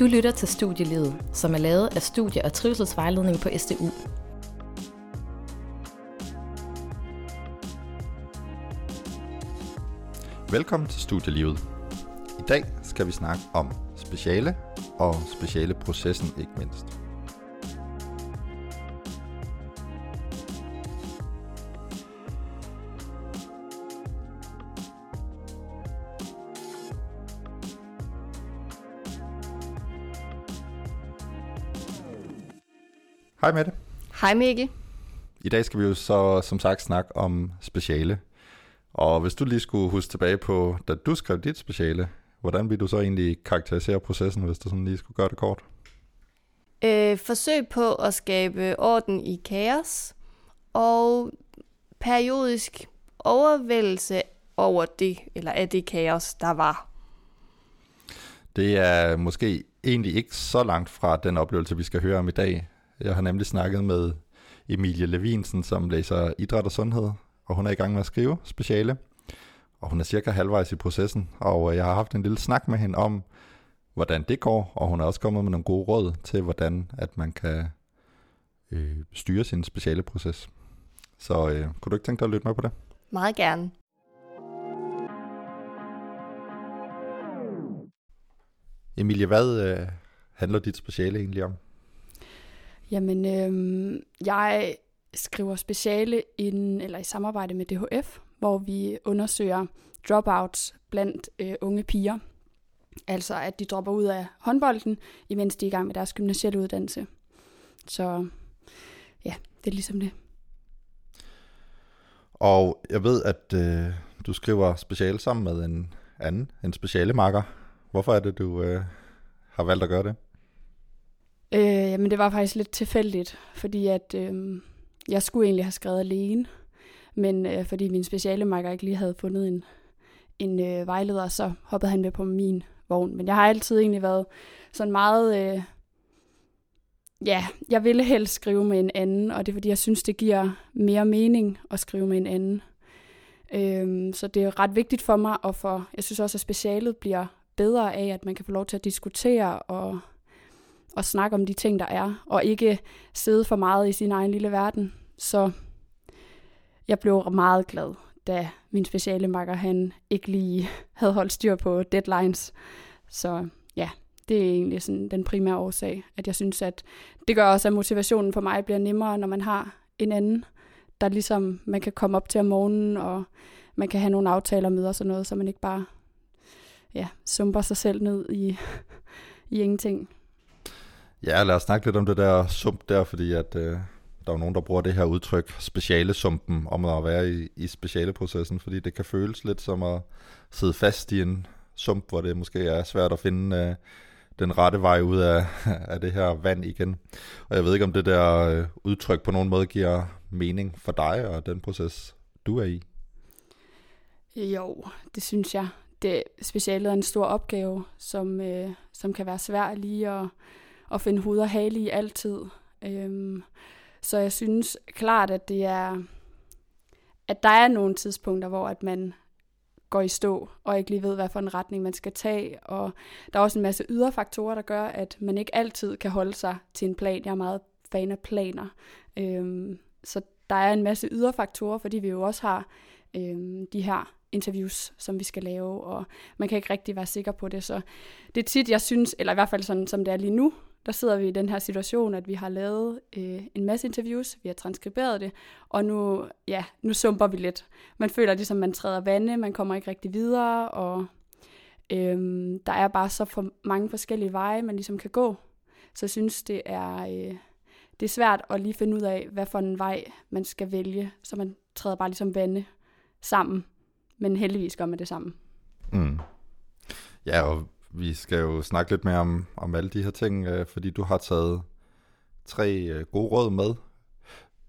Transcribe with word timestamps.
Du 0.00 0.04
lytter 0.04 0.30
til 0.30 0.48
Studielivet, 0.48 1.14
som 1.32 1.54
er 1.54 1.58
lavet 1.58 1.88
af 1.96 2.02
Studie- 2.02 2.44
og 2.44 2.52
Trivselsvejledning 2.52 3.40
på 3.40 3.48
SDU. 3.56 3.90
Velkommen 10.50 10.88
til 10.88 11.00
Studielivet. 11.00 11.60
I 12.38 12.42
dag 12.48 12.64
skal 12.82 13.06
vi 13.06 13.12
snakke 13.12 13.42
om 13.52 13.72
speciale 13.96 14.56
og 14.98 15.14
speciale 15.32 15.74
processen 15.74 16.28
ikke 16.38 16.52
mindst. 16.58 16.99
Hej 33.50 33.54
med 33.54 33.64
det. 33.64 33.74
Hej 34.20 34.34
Mikkel. 34.34 34.68
I 35.44 35.48
dag 35.48 35.64
skal 35.64 35.80
vi 35.80 35.84
jo 35.84 35.94
så 35.94 36.40
som 36.40 36.58
sagt 36.58 36.82
snakke 36.82 37.16
om 37.16 37.52
speciale. 37.60 38.20
Og 38.92 39.20
hvis 39.20 39.34
du 39.34 39.44
lige 39.44 39.60
skulle 39.60 39.90
huske 39.90 40.10
tilbage 40.10 40.38
på, 40.38 40.76
da 40.88 40.94
du 40.94 41.14
skrev 41.14 41.40
dit 41.40 41.58
speciale, 41.58 42.08
hvordan 42.40 42.70
vil 42.70 42.80
du 42.80 42.86
så 42.86 43.00
egentlig 43.00 43.44
karakterisere 43.44 44.00
processen, 44.00 44.42
hvis 44.42 44.58
du 44.58 44.68
sådan 44.68 44.84
lige 44.84 44.98
skulle 44.98 45.14
gøre 45.14 45.28
det 45.28 45.36
kort? 45.36 45.58
Øh, 46.84 47.18
forsøg 47.18 47.68
på 47.68 47.94
at 47.94 48.14
skabe 48.14 48.74
orden 48.78 49.20
i 49.20 49.40
kaos, 49.44 50.14
og 50.72 51.30
periodisk 52.00 52.84
overvældelse 53.18 54.22
over 54.56 54.84
det, 54.98 55.18
eller 55.34 55.52
af 55.52 55.68
det 55.68 55.86
kaos, 55.86 56.34
der 56.34 56.50
var. 56.50 56.88
Det 58.56 58.76
er 58.76 59.16
måske 59.16 59.64
egentlig 59.84 60.14
ikke 60.14 60.36
så 60.36 60.64
langt 60.64 60.90
fra 60.90 61.16
den 61.16 61.36
oplevelse, 61.36 61.76
vi 61.76 61.82
skal 61.82 62.02
høre 62.02 62.18
om 62.18 62.28
i 62.28 62.32
dag. 62.32 62.69
Jeg 63.00 63.14
har 63.14 63.22
nemlig 63.22 63.46
snakket 63.46 63.84
med 63.84 64.12
Emilie 64.68 65.06
Levinsen, 65.06 65.62
som 65.62 65.90
læser 65.90 66.32
idræt 66.38 66.64
og 66.64 66.72
sundhed, 66.72 67.10
og 67.46 67.56
hun 67.56 67.66
er 67.66 67.70
i 67.70 67.74
gang 67.74 67.92
med 67.92 68.00
at 68.00 68.06
skrive 68.06 68.36
speciale. 68.44 68.96
Og 69.80 69.90
hun 69.90 70.00
er 70.00 70.04
cirka 70.04 70.30
halvvejs 70.30 70.72
i 70.72 70.76
processen, 70.76 71.28
og 71.38 71.76
jeg 71.76 71.84
har 71.84 71.94
haft 71.94 72.14
en 72.14 72.22
lille 72.22 72.38
snak 72.38 72.68
med 72.68 72.78
hende 72.78 72.98
om, 72.98 73.22
hvordan 73.94 74.24
det 74.28 74.40
går, 74.40 74.72
og 74.74 74.88
hun 74.88 75.00
er 75.00 75.04
også 75.04 75.20
kommet 75.20 75.44
med 75.44 75.50
nogle 75.50 75.64
gode 75.64 75.84
råd 75.84 76.12
til, 76.22 76.42
hvordan 76.42 76.90
at 76.98 77.18
man 77.18 77.32
kan 77.32 77.66
øh, 78.70 78.96
styre 79.12 79.44
sin 79.44 79.64
speciale 79.64 80.02
proces. 80.02 80.48
Så 81.18 81.48
øh, 81.48 81.64
kunne 81.64 81.90
du 81.90 81.96
ikke 81.96 82.04
tænke 82.04 82.20
dig 82.20 82.26
at 82.26 82.30
lytte 82.30 82.48
med 82.48 82.54
på 82.54 82.60
det? 82.60 82.70
Meget 83.10 83.36
gerne. 83.36 83.70
Emilie, 88.96 89.26
hvad 89.26 89.60
øh, 89.68 89.88
handler 90.32 90.58
dit 90.58 90.76
speciale 90.76 91.18
egentlig 91.18 91.44
om? 91.44 91.54
Jamen, 92.90 93.24
øh, 93.24 94.02
jeg 94.26 94.76
skriver 95.14 95.56
speciale 95.56 96.22
inden, 96.38 96.80
eller 96.80 96.98
i 96.98 97.04
samarbejde 97.04 97.54
med 97.54 97.66
DHF, 97.66 98.18
hvor 98.38 98.58
vi 98.58 98.98
undersøger 99.04 99.66
dropouts 100.08 100.74
blandt 100.90 101.30
øh, 101.38 101.54
unge 101.60 101.82
piger. 101.82 102.18
Altså 103.06 103.34
at 103.34 103.58
de 103.58 103.64
dropper 103.64 103.92
ud 103.92 104.04
af 104.04 104.26
håndbolden, 104.40 104.98
imens 105.28 105.56
de 105.56 105.66
er 105.66 105.68
i 105.68 105.70
gang 105.70 105.86
med 105.86 105.94
deres 105.94 106.12
gymnasielle 106.12 106.58
uddannelse. 106.58 107.06
Så 107.86 108.26
ja, 109.24 109.34
det 109.64 109.70
er 109.70 109.74
ligesom 109.74 110.00
det. 110.00 110.10
Og 112.34 112.84
jeg 112.90 113.04
ved, 113.04 113.22
at 113.22 113.54
øh, 113.54 113.94
du 114.26 114.32
skriver 114.32 114.74
speciale 114.74 115.20
sammen 115.20 115.44
med 115.44 115.64
en 115.64 115.94
anden, 116.18 116.50
en 116.64 116.72
specialemarker. 116.72 117.42
Hvorfor 117.90 118.14
er 118.14 118.20
det, 118.20 118.38
du 118.38 118.62
øh, 118.62 118.82
har 119.50 119.64
valgt 119.64 119.82
at 119.82 119.88
gøre 119.88 120.02
det? 120.02 120.14
Øh, 121.54 121.62
jamen 121.62 122.10
det 122.10 122.18
var 122.18 122.30
faktisk 122.30 122.54
lidt 122.54 122.70
tilfældigt, 122.70 123.38
fordi 123.54 123.86
at 123.86 124.14
øh, 124.14 124.60
jeg 125.08 125.22
skulle 125.22 125.46
egentlig 125.46 125.64
have 125.64 125.72
skrevet 125.72 126.00
alene, 126.00 126.46
men 127.14 127.46
øh, 127.46 127.64
fordi 127.64 127.88
min 127.88 128.04
specialemarker 128.04 128.70
ikke 128.70 128.84
lige 128.84 128.96
havde 128.96 129.14
fundet 129.14 129.48
en, 129.48 129.64
en 130.38 130.60
øh, 130.60 130.86
vejleder, 130.86 131.28
så 131.28 131.52
hoppede 131.62 131.90
han 131.90 132.02
med 132.02 132.10
på 132.10 132.24
min 132.24 132.62
vogn. 132.88 133.16
Men 133.16 133.26
jeg 133.26 133.34
har 133.34 133.48
altid 133.48 133.78
egentlig 133.78 134.02
været 134.02 134.26
sådan 134.72 134.92
meget... 134.92 135.54
Øh, 135.54 135.62
ja, 137.26 137.46
jeg 137.70 137.84
ville 137.84 138.04
helst 138.04 138.34
skrive 138.34 138.64
med 138.64 138.80
en 138.80 138.90
anden, 138.94 139.30
og 139.30 139.46
det 139.46 139.52
er 139.52 139.56
fordi, 139.56 139.68
jeg 139.68 139.78
synes, 139.78 140.02
det 140.02 140.16
giver 140.16 140.50
mere 140.72 141.04
mening 141.04 141.58
at 141.70 141.80
skrive 141.80 142.06
med 142.06 142.16
en 142.16 142.26
anden. 142.26 142.62
Øhm, 143.54 144.12
så 144.12 144.26
det 144.26 144.42
er 144.42 144.60
ret 144.60 144.76
vigtigt 144.76 145.02
for 145.02 145.16
mig, 145.16 145.44
og 145.44 145.54
for, 145.54 145.88
jeg 145.96 146.04
synes 146.04 146.20
også, 146.20 146.36
at 146.36 146.40
specialet 146.40 146.96
bliver 146.96 147.26
bedre 147.56 147.94
af, 147.94 148.06
at 148.06 148.24
man 148.24 148.34
kan 148.34 148.44
få 148.44 148.52
lov 148.52 148.66
til 148.66 148.76
at 148.76 148.84
diskutere 148.84 149.58
og, 149.58 149.98
og 150.96 151.04
snakke 151.04 151.34
om 151.34 151.46
de 151.46 151.52
ting, 151.52 151.78
der 151.78 151.86
er, 151.86 152.24
og 152.26 152.44
ikke 152.44 152.78
sidde 153.14 153.44
for 153.44 153.56
meget 153.56 153.88
i 153.88 153.92
sin 153.92 154.12
egen 154.12 154.30
lille 154.30 154.52
verden. 154.52 154.92
Så 155.18 155.50
jeg 156.88 156.98
blev 156.98 157.30
meget 157.32 157.66
glad, 157.66 157.94
da 158.26 158.48
min 158.70 158.84
speciale 158.84 159.28
makker, 159.28 159.54
han 159.54 159.92
ikke 160.10 160.28
lige 160.28 160.68
havde 160.92 161.12
holdt 161.12 161.32
styr 161.32 161.56
på 161.56 161.82
deadlines. 161.82 162.52
Så 163.08 163.48
ja, 163.76 163.90
det 164.28 164.36
er 164.36 164.50
egentlig 164.50 164.82
sådan 164.82 165.08
den 165.08 165.24
primære 165.24 165.56
årsag, 165.56 166.04
at 166.16 166.26
jeg 166.26 166.34
synes, 166.34 166.62
at 166.62 166.82
det 167.28 167.36
gør 167.36 167.46
også, 167.46 167.68
at 167.68 167.74
motivationen 167.74 168.32
for 168.32 168.40
mig 168.40 168.64
bliver 168.64 168.78
nemmere, 168.78 169.18
når 169.18 169.26
man 169.26 169.40
har 169.40 169.76
en 169.98 170.12
anden, 170.12 170.44
der 171.00 171.08
ligesom 171.08 171.60
man 171.64 171.80
kan 171.80 171.92
komme 171.92 172.16
op 172.16 172.28
til 172.28 172.38
om 172.38 172.46
morgenen, 172.46 172.96
og 172.96 173.24
man 173.76 173.88
kan 173.88 174.00
have 174.00 174.10
nogle 174.10 174.30
aftaler 174.30 174.68
med 174.68 174.86
og 174.86 174.94
sådan 174.94 175.08
noget, 175.08 175.26
så 175.26 175.34
man 175.34 175.48
ikke 175.48 175.60
bare 175.60 175.84
ja, 176.94 177.08
sumper 177.24 177.60
sig 177.60 177.76
selv 177.76 178.02
ned 178.02 178.26
i, 178.30 178.58
i 179.50 179.60
ingenting. 179.60 180.08
Ja, 181.26 181.42
lad 181.42 181.54
os 181.54 181.62
snakke 181.62 181.86
lidt 181.86 181.96
om 181.96 182.06
det 182.06 182.16
der 182.16 182.46
sump 182.46 182.88
der, 182.88 183.04
fordi 183.04 183.32
at 183.32 183.56
øh, 183.56 183.78
der 184.26 184.32
er 184.32 184.36
nogen, 184.36 184.54
der 184.54 184.60
bruger 184.60 184.80
det 184.80 184.94
her 184.94 185.04
udtryk, 185.04 185.54
speciale 185.58 186.14
sumpen, 186.14 186.66
om 186.70 186.84
at 186.84 187.04
være 187.04 187.30
i, 187.30 187.48
i 187.56 187.66
specialeprocessen, 187.66 188.60
fordi 188.60 188.80
det 188.80 188.94
kan 188.94 189.04
føles 189.04 189.44
lidt 189.44 189.60
som 189.60 189.82
at 189.82 190.00
sidde 190.50 190.72
fast 190.72 191.12
i 191.12 191.22
en 191.22 191.46
sump, 191.74 192.08
hvor 192.08 192.20
det 192.20 192.36
måske 192.36 192.66
er 192.68 192.82
svært 192.82 193.12
at 193.12 193.18
finde 193.18 193.56
øh, 193.56 193.74
den 194.38 194.58
rette 194.58 194.82
vej 194.82 195.00
ud 195.00 195.18
af, 195.18 195.46
af 195.92 196.00
det 196.00 196.12
her 196.12 196.28
vand 196.28 196.64
igen. 196.64 196.96
Og 197.48 197.56
jeg 197.56 197.64
ved 197.64 197.72
ikke, 197.72 197.84
om 197.84 197.92
det 197.92 198.04
der 198.04 198.36
øh, 198.36 198.66
udtryk 198.84 199.22
på 199.22 199.30
nogen 199.30 199.48
måde 199.48 199.66
giver 199.66 200.02
mening 200.30 200.78
for 200.78 200.92
dig 200.92 201.28
og 201.28 201.46
den 201.46 201.60
proces, 201.60 202.14
du 202.46 202.58
er 202.58 202.64
i. 202.64 202.82
Jo, 204.36 204.84
det 205.14 205.22
synes 205.22 205.54
jeg. 205.54 205.68
Det 206.02 206.22
specialet 206.42 206.90
er 206.90 206.92
en 206.92 207.02
stor 207.02 207.24
opgave, 207.24 207.84
som, 207.98 208.40
øh, 208.40 208.70
som 208.92 209.12
kan 209.12 209.26
være 209.26 209.38
svær 209.38 209.74
lige 209.74 210.10
at, 210.10 210.26
at 210.90 211.00
finde 211.00 211.22
hoved 211.22 211.38
og 211.38 211.50
hale 211.50 211.80
i 211.80 211.88
altid. 211.88 212.40
Øhm, 212.82 213.42
så 214.02 214.18
jeg 214.18 214.32
synes 214.32 214.78
klart, 214.86 215.30
at 215.30 215.48
det 215.48 215.64
er, 215.64 216.02
at 217.28 217.42
der 217.42 217.48
er 217.48 217.68
nogle 217.68 217.94
tidspunkter, 217.94 218.48
hvor 218.48 218.68
at 218.68 218.82
man 218.82 219.14
går 219.90 220.00
i 220.00 220.08
stå, 220.08 220.48
og 220.64 220.78
ikke 220.78 220.90
lige 220.90 221.02
ved, 221.02 221.14
hvad 221.14 221.28
for 221.28 221.38
en 221.38 221.54
retning 221.54 221.82
man 221.82 221.92
skal 221.92 222.12
tage. 222.12 222.62
Og 222.62 222.90
der 223.32 223.38
er 223.38 223.42
også 223.42 223.58
en 223.58 223.62
masse 223.62 223.84
ydre 223.88 224.12
faktorer, 224.12 224.54
der 224.54 224.62
gør, 224.62 224.84
at 224.84 225.16
man 225.20 225.38
ikke 225.38 225.54
altid 225.54 225.96
kan 225.96 226.10
holde 226.10 226.34
sig 226.34 226.56
til 226.74 226.88
en 226.88 226.94
plan. 226.94 227.22
Jeg 227.24 227.30
er 227.30 227.34
meget 227.34 227.60
fan 227.92 228.10
af 228.10 228.18
planer. 228.18 228.66
Øhm, 229.16 229.78
så 230.04 230.20
der 230.50 230.56
er 230.56 230.72
en 230.72 230.82
masse 230.82 231.08
ydre 231.12 231.32
faktorer, 231.32 231.78
fordi 231.78 231.98
vi 231.98 232.08
jo 232.08 232.22
også 232.22 232.42
har 232.42 232.68
øhm, 233.16 233.66
de 233.72 233.82
her 233.82 234.14
interviews, 234.32 234.92
som 234.98 235.18
vi 235.18 235.24
skal 235.24 235.42
lave, 235.42 235.84
og 235.84 236.04
man 236.38 236.48
kan 236.48 236.56
ikke 236.56 236.72
rigtig 236.72 236.96
være 236.96 237.06
sikker 237.06 237.32
på 237.32 237.48
det. 237.48 237.64
Så 237.64 237.80
det 238.34 238.40
er 238.40 238.44
tit, 238.44 238.68
jeg 238.68 238.80
synes, 238.80 239.14
eller 239.18 239.32
i 239.32 239.34
hvert 239.34 239.48
fald 239.48 239.62
sådan, 239.62 239.86
som 239.86 240.04
det 240.04 240.12
er 240.12 240.16
lige 240.16 240.30
nu, 240.30 240.52
der 240.86 240.92
sidder 240.92 241.16
vi 241.16 241.28
i 241.28 241.30
den 241.30 241.48
her 241.48 241.58
situation, 241.58 242.14
at 242.14 242.28
vi 242.28 242.34
har 242.34 242.48
lavet 242.48 243.00
øh, 243.16 243.42
en 243.54 243.64
masse 243.64 243.86
interviews, 243.86 244.38
vi 244.42 244.48
har 244.48 244.54
transkriberet 244.54 245.20
det, 245.20 245.32
og 245.68 245.84
nu, 245.84 246.26
ja, 246.48 246.64
nu 246.82 246.94
sumper 246.94 247.26
vi 247.26 247.36
lidt. 247.36 247.66
Man 247.98 248.10
føler 248.10 248.34
ligesom, 248.34 248.56
man 248.56 248.72
træder 248.72 249.00
vande, 249.00 249.36
man 249.36 249.52
kommer 249.52 249.74
ikke 249.74 249.90
rigtig 249.90 250.14
videre, 250.14 250.68
og 250.68 251.06
øh, 251.92 252.18
der 252.66 252.72
er 252.72 252.88
bare 252.88 253.10
så 253.10 253.24
for 253.24 253.50
mange 253.64 253.88
forskellige 253.88 254.32
veje, 254.32 254.62
man 254.62 254.76
ligesom 254.76 254.98
kan 254.98 255.10
gå. 255.10 255.36
Så 255.94 256.06
jeg 256.06 256.10
synes, 256.10 256.42
det 256.42 256.62
er, 256.66 257.02
øh, 257.02 257.36
det 258.00 258.06
er 258.06 258.08
svært 258.08 258.42
at 258.50 258.60
lige 258.60 258.74
finde 258.74 258.96
ud 258.96 259.02
af, 259.02 259.28
hvad 259.32 259.46
for 259.46 259.58
en 259.58 259.78
vej 259.78 260.04
man 260.30 260.44
skal 260.44 260.72
vælge, 260.72 261.12
så 261.22 261.36
man 261.36 261.56
træder 261.74 261.96
bare 261.96 262.08
ligesom 262.08 262.34
vande 262.34 262.64
sammen, 263.20 263.64
men 264.18 264.36
heldigvis 264.36 264.76
gør 264.76 264.86
man 264.86 264.98
det 264.98 265.08
sammen. 265.08 265.34
Mm. 265.92 266.18
Ja, 267.26 267.42
og 267.42 267.66
vi 267.90 268.14
skal 268.14 268.38
jo 268.38 268.62
snakke 268.62 268.92
lidt 268.92 269.04
mere 269.04 269.18
om, 269.18 269.46
om 269.56 269.74
alle 269.74 269.90
de 269.90 270.02
her 270.02 270.10
ting, 270.10 270.46
øh, 270.46 270.66
fordi 270.66 270.90
du 270.90 271.02
har 271.02 271.18
taget 271.18 271.62
tre 272.44 272.76
øh, 272.76 273.06
gode 273.06 273.28
råd 273.28 273.50
med, 273.50 273.74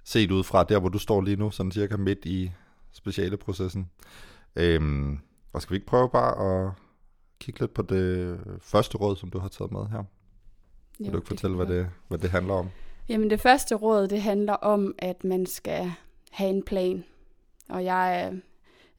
set 0.04 0.32
ud 0.32 0.44
fra 0.44 0.64
der, 0.64 0.80
hvor 0.80 0.90
du 0.90 1.00
står 1.00 1.22
lige 1.22 1.38
nu, 1.38 1.52
sådan 1.52 1.72
cirka 1.72 1.98
midt 1.98 2.26
i 2.26 2.52
specialeprocessen. 2.92 3.90
Øhm, 4.56 5.20
og 5.54 5.62
skal 5.62 5.74
vi 5.74 5.76
ikke 5.76 5.88
prøve 5.88 6.10
bare 6.10 6.66
at 6.66 6.72
kigge 7.40 7.60
lidt 7.60 7.74
på 7.74 7.82
det 7.82 8.40
første 8.62 8.98
råd, 8.98 9.16
som 9.16 9.30
du 9.30 9.40
har 9.40 9.48
taget 9.48 9.72
med 9.72 9.86
her? 9.92 10.04
Vil 10.98 11.08
jo, 11.08 11.12
du 11.12 11.18
ikke 11.18 11.28
fortælle, 11.28 11.56
hvad 11.56 11.66
det, 11.66 11.90
hvad 12.08 12.18
det 12.18 12.30
handler 12.30 12.54
om? 12.54 12.70
Jamen 13.10 13.30
det 13.30 13.42
første 13.42 13.76
råd, 13.76 14.08
det 14.08 14.22
handler 14.22 14.54
om, 14.54 14.96
at 14.98 15.24
man 15.24 15.46
skal 15.46 15.92
have 16.32 16.50
en 16.50 16.64
plan. 16.64 17.04
Og 17.70 17.86
jeg, 17.86 18.34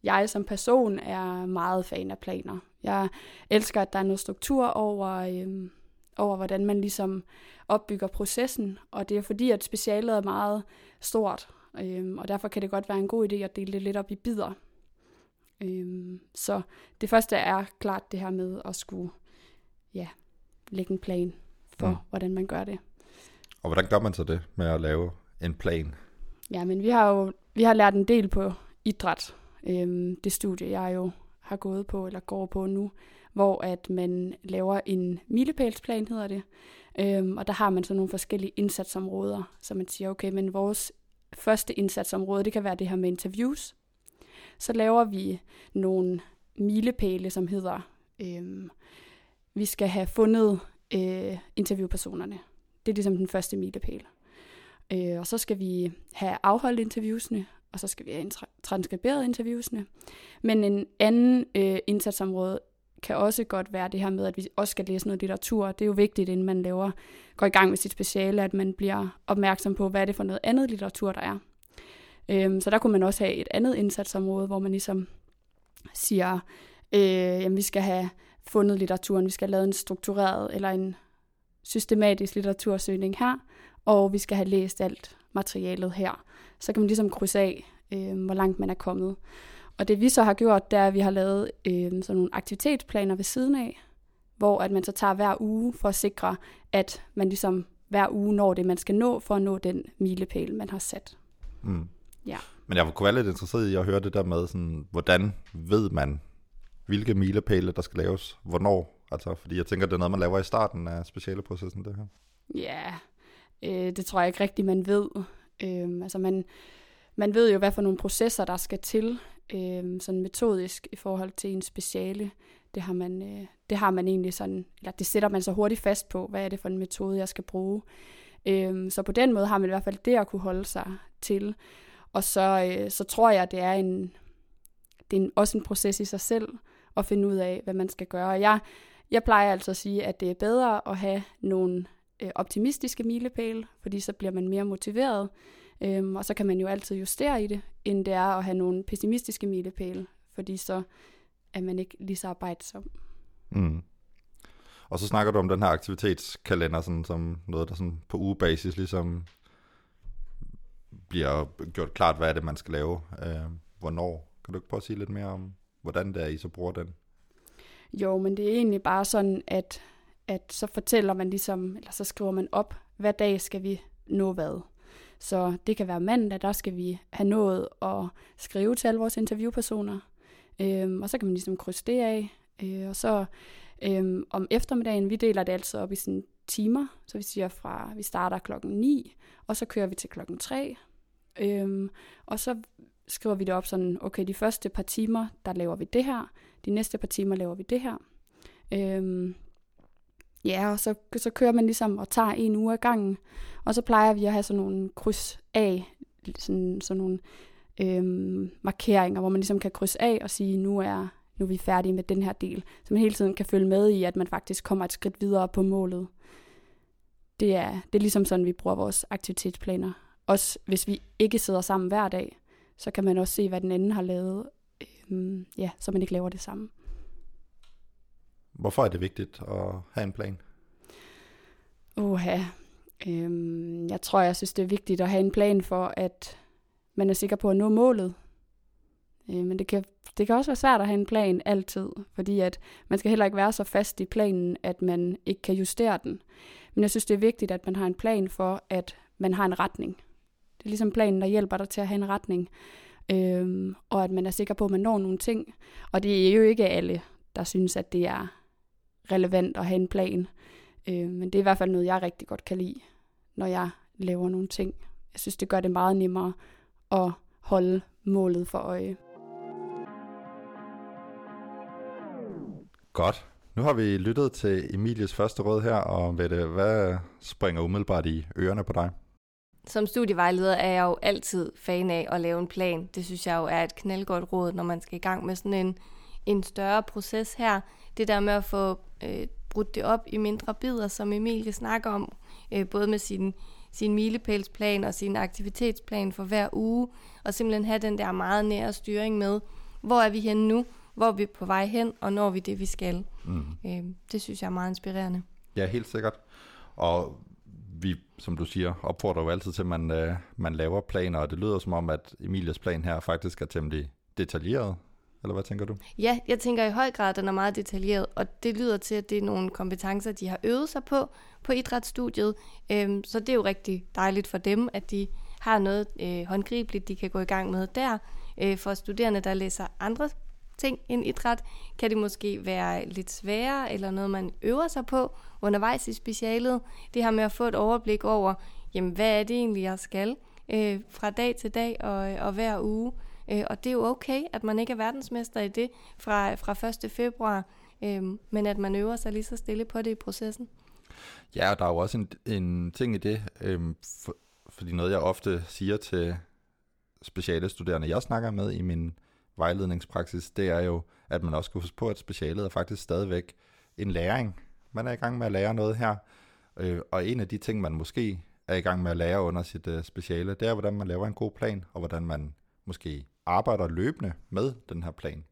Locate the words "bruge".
127.44-127.82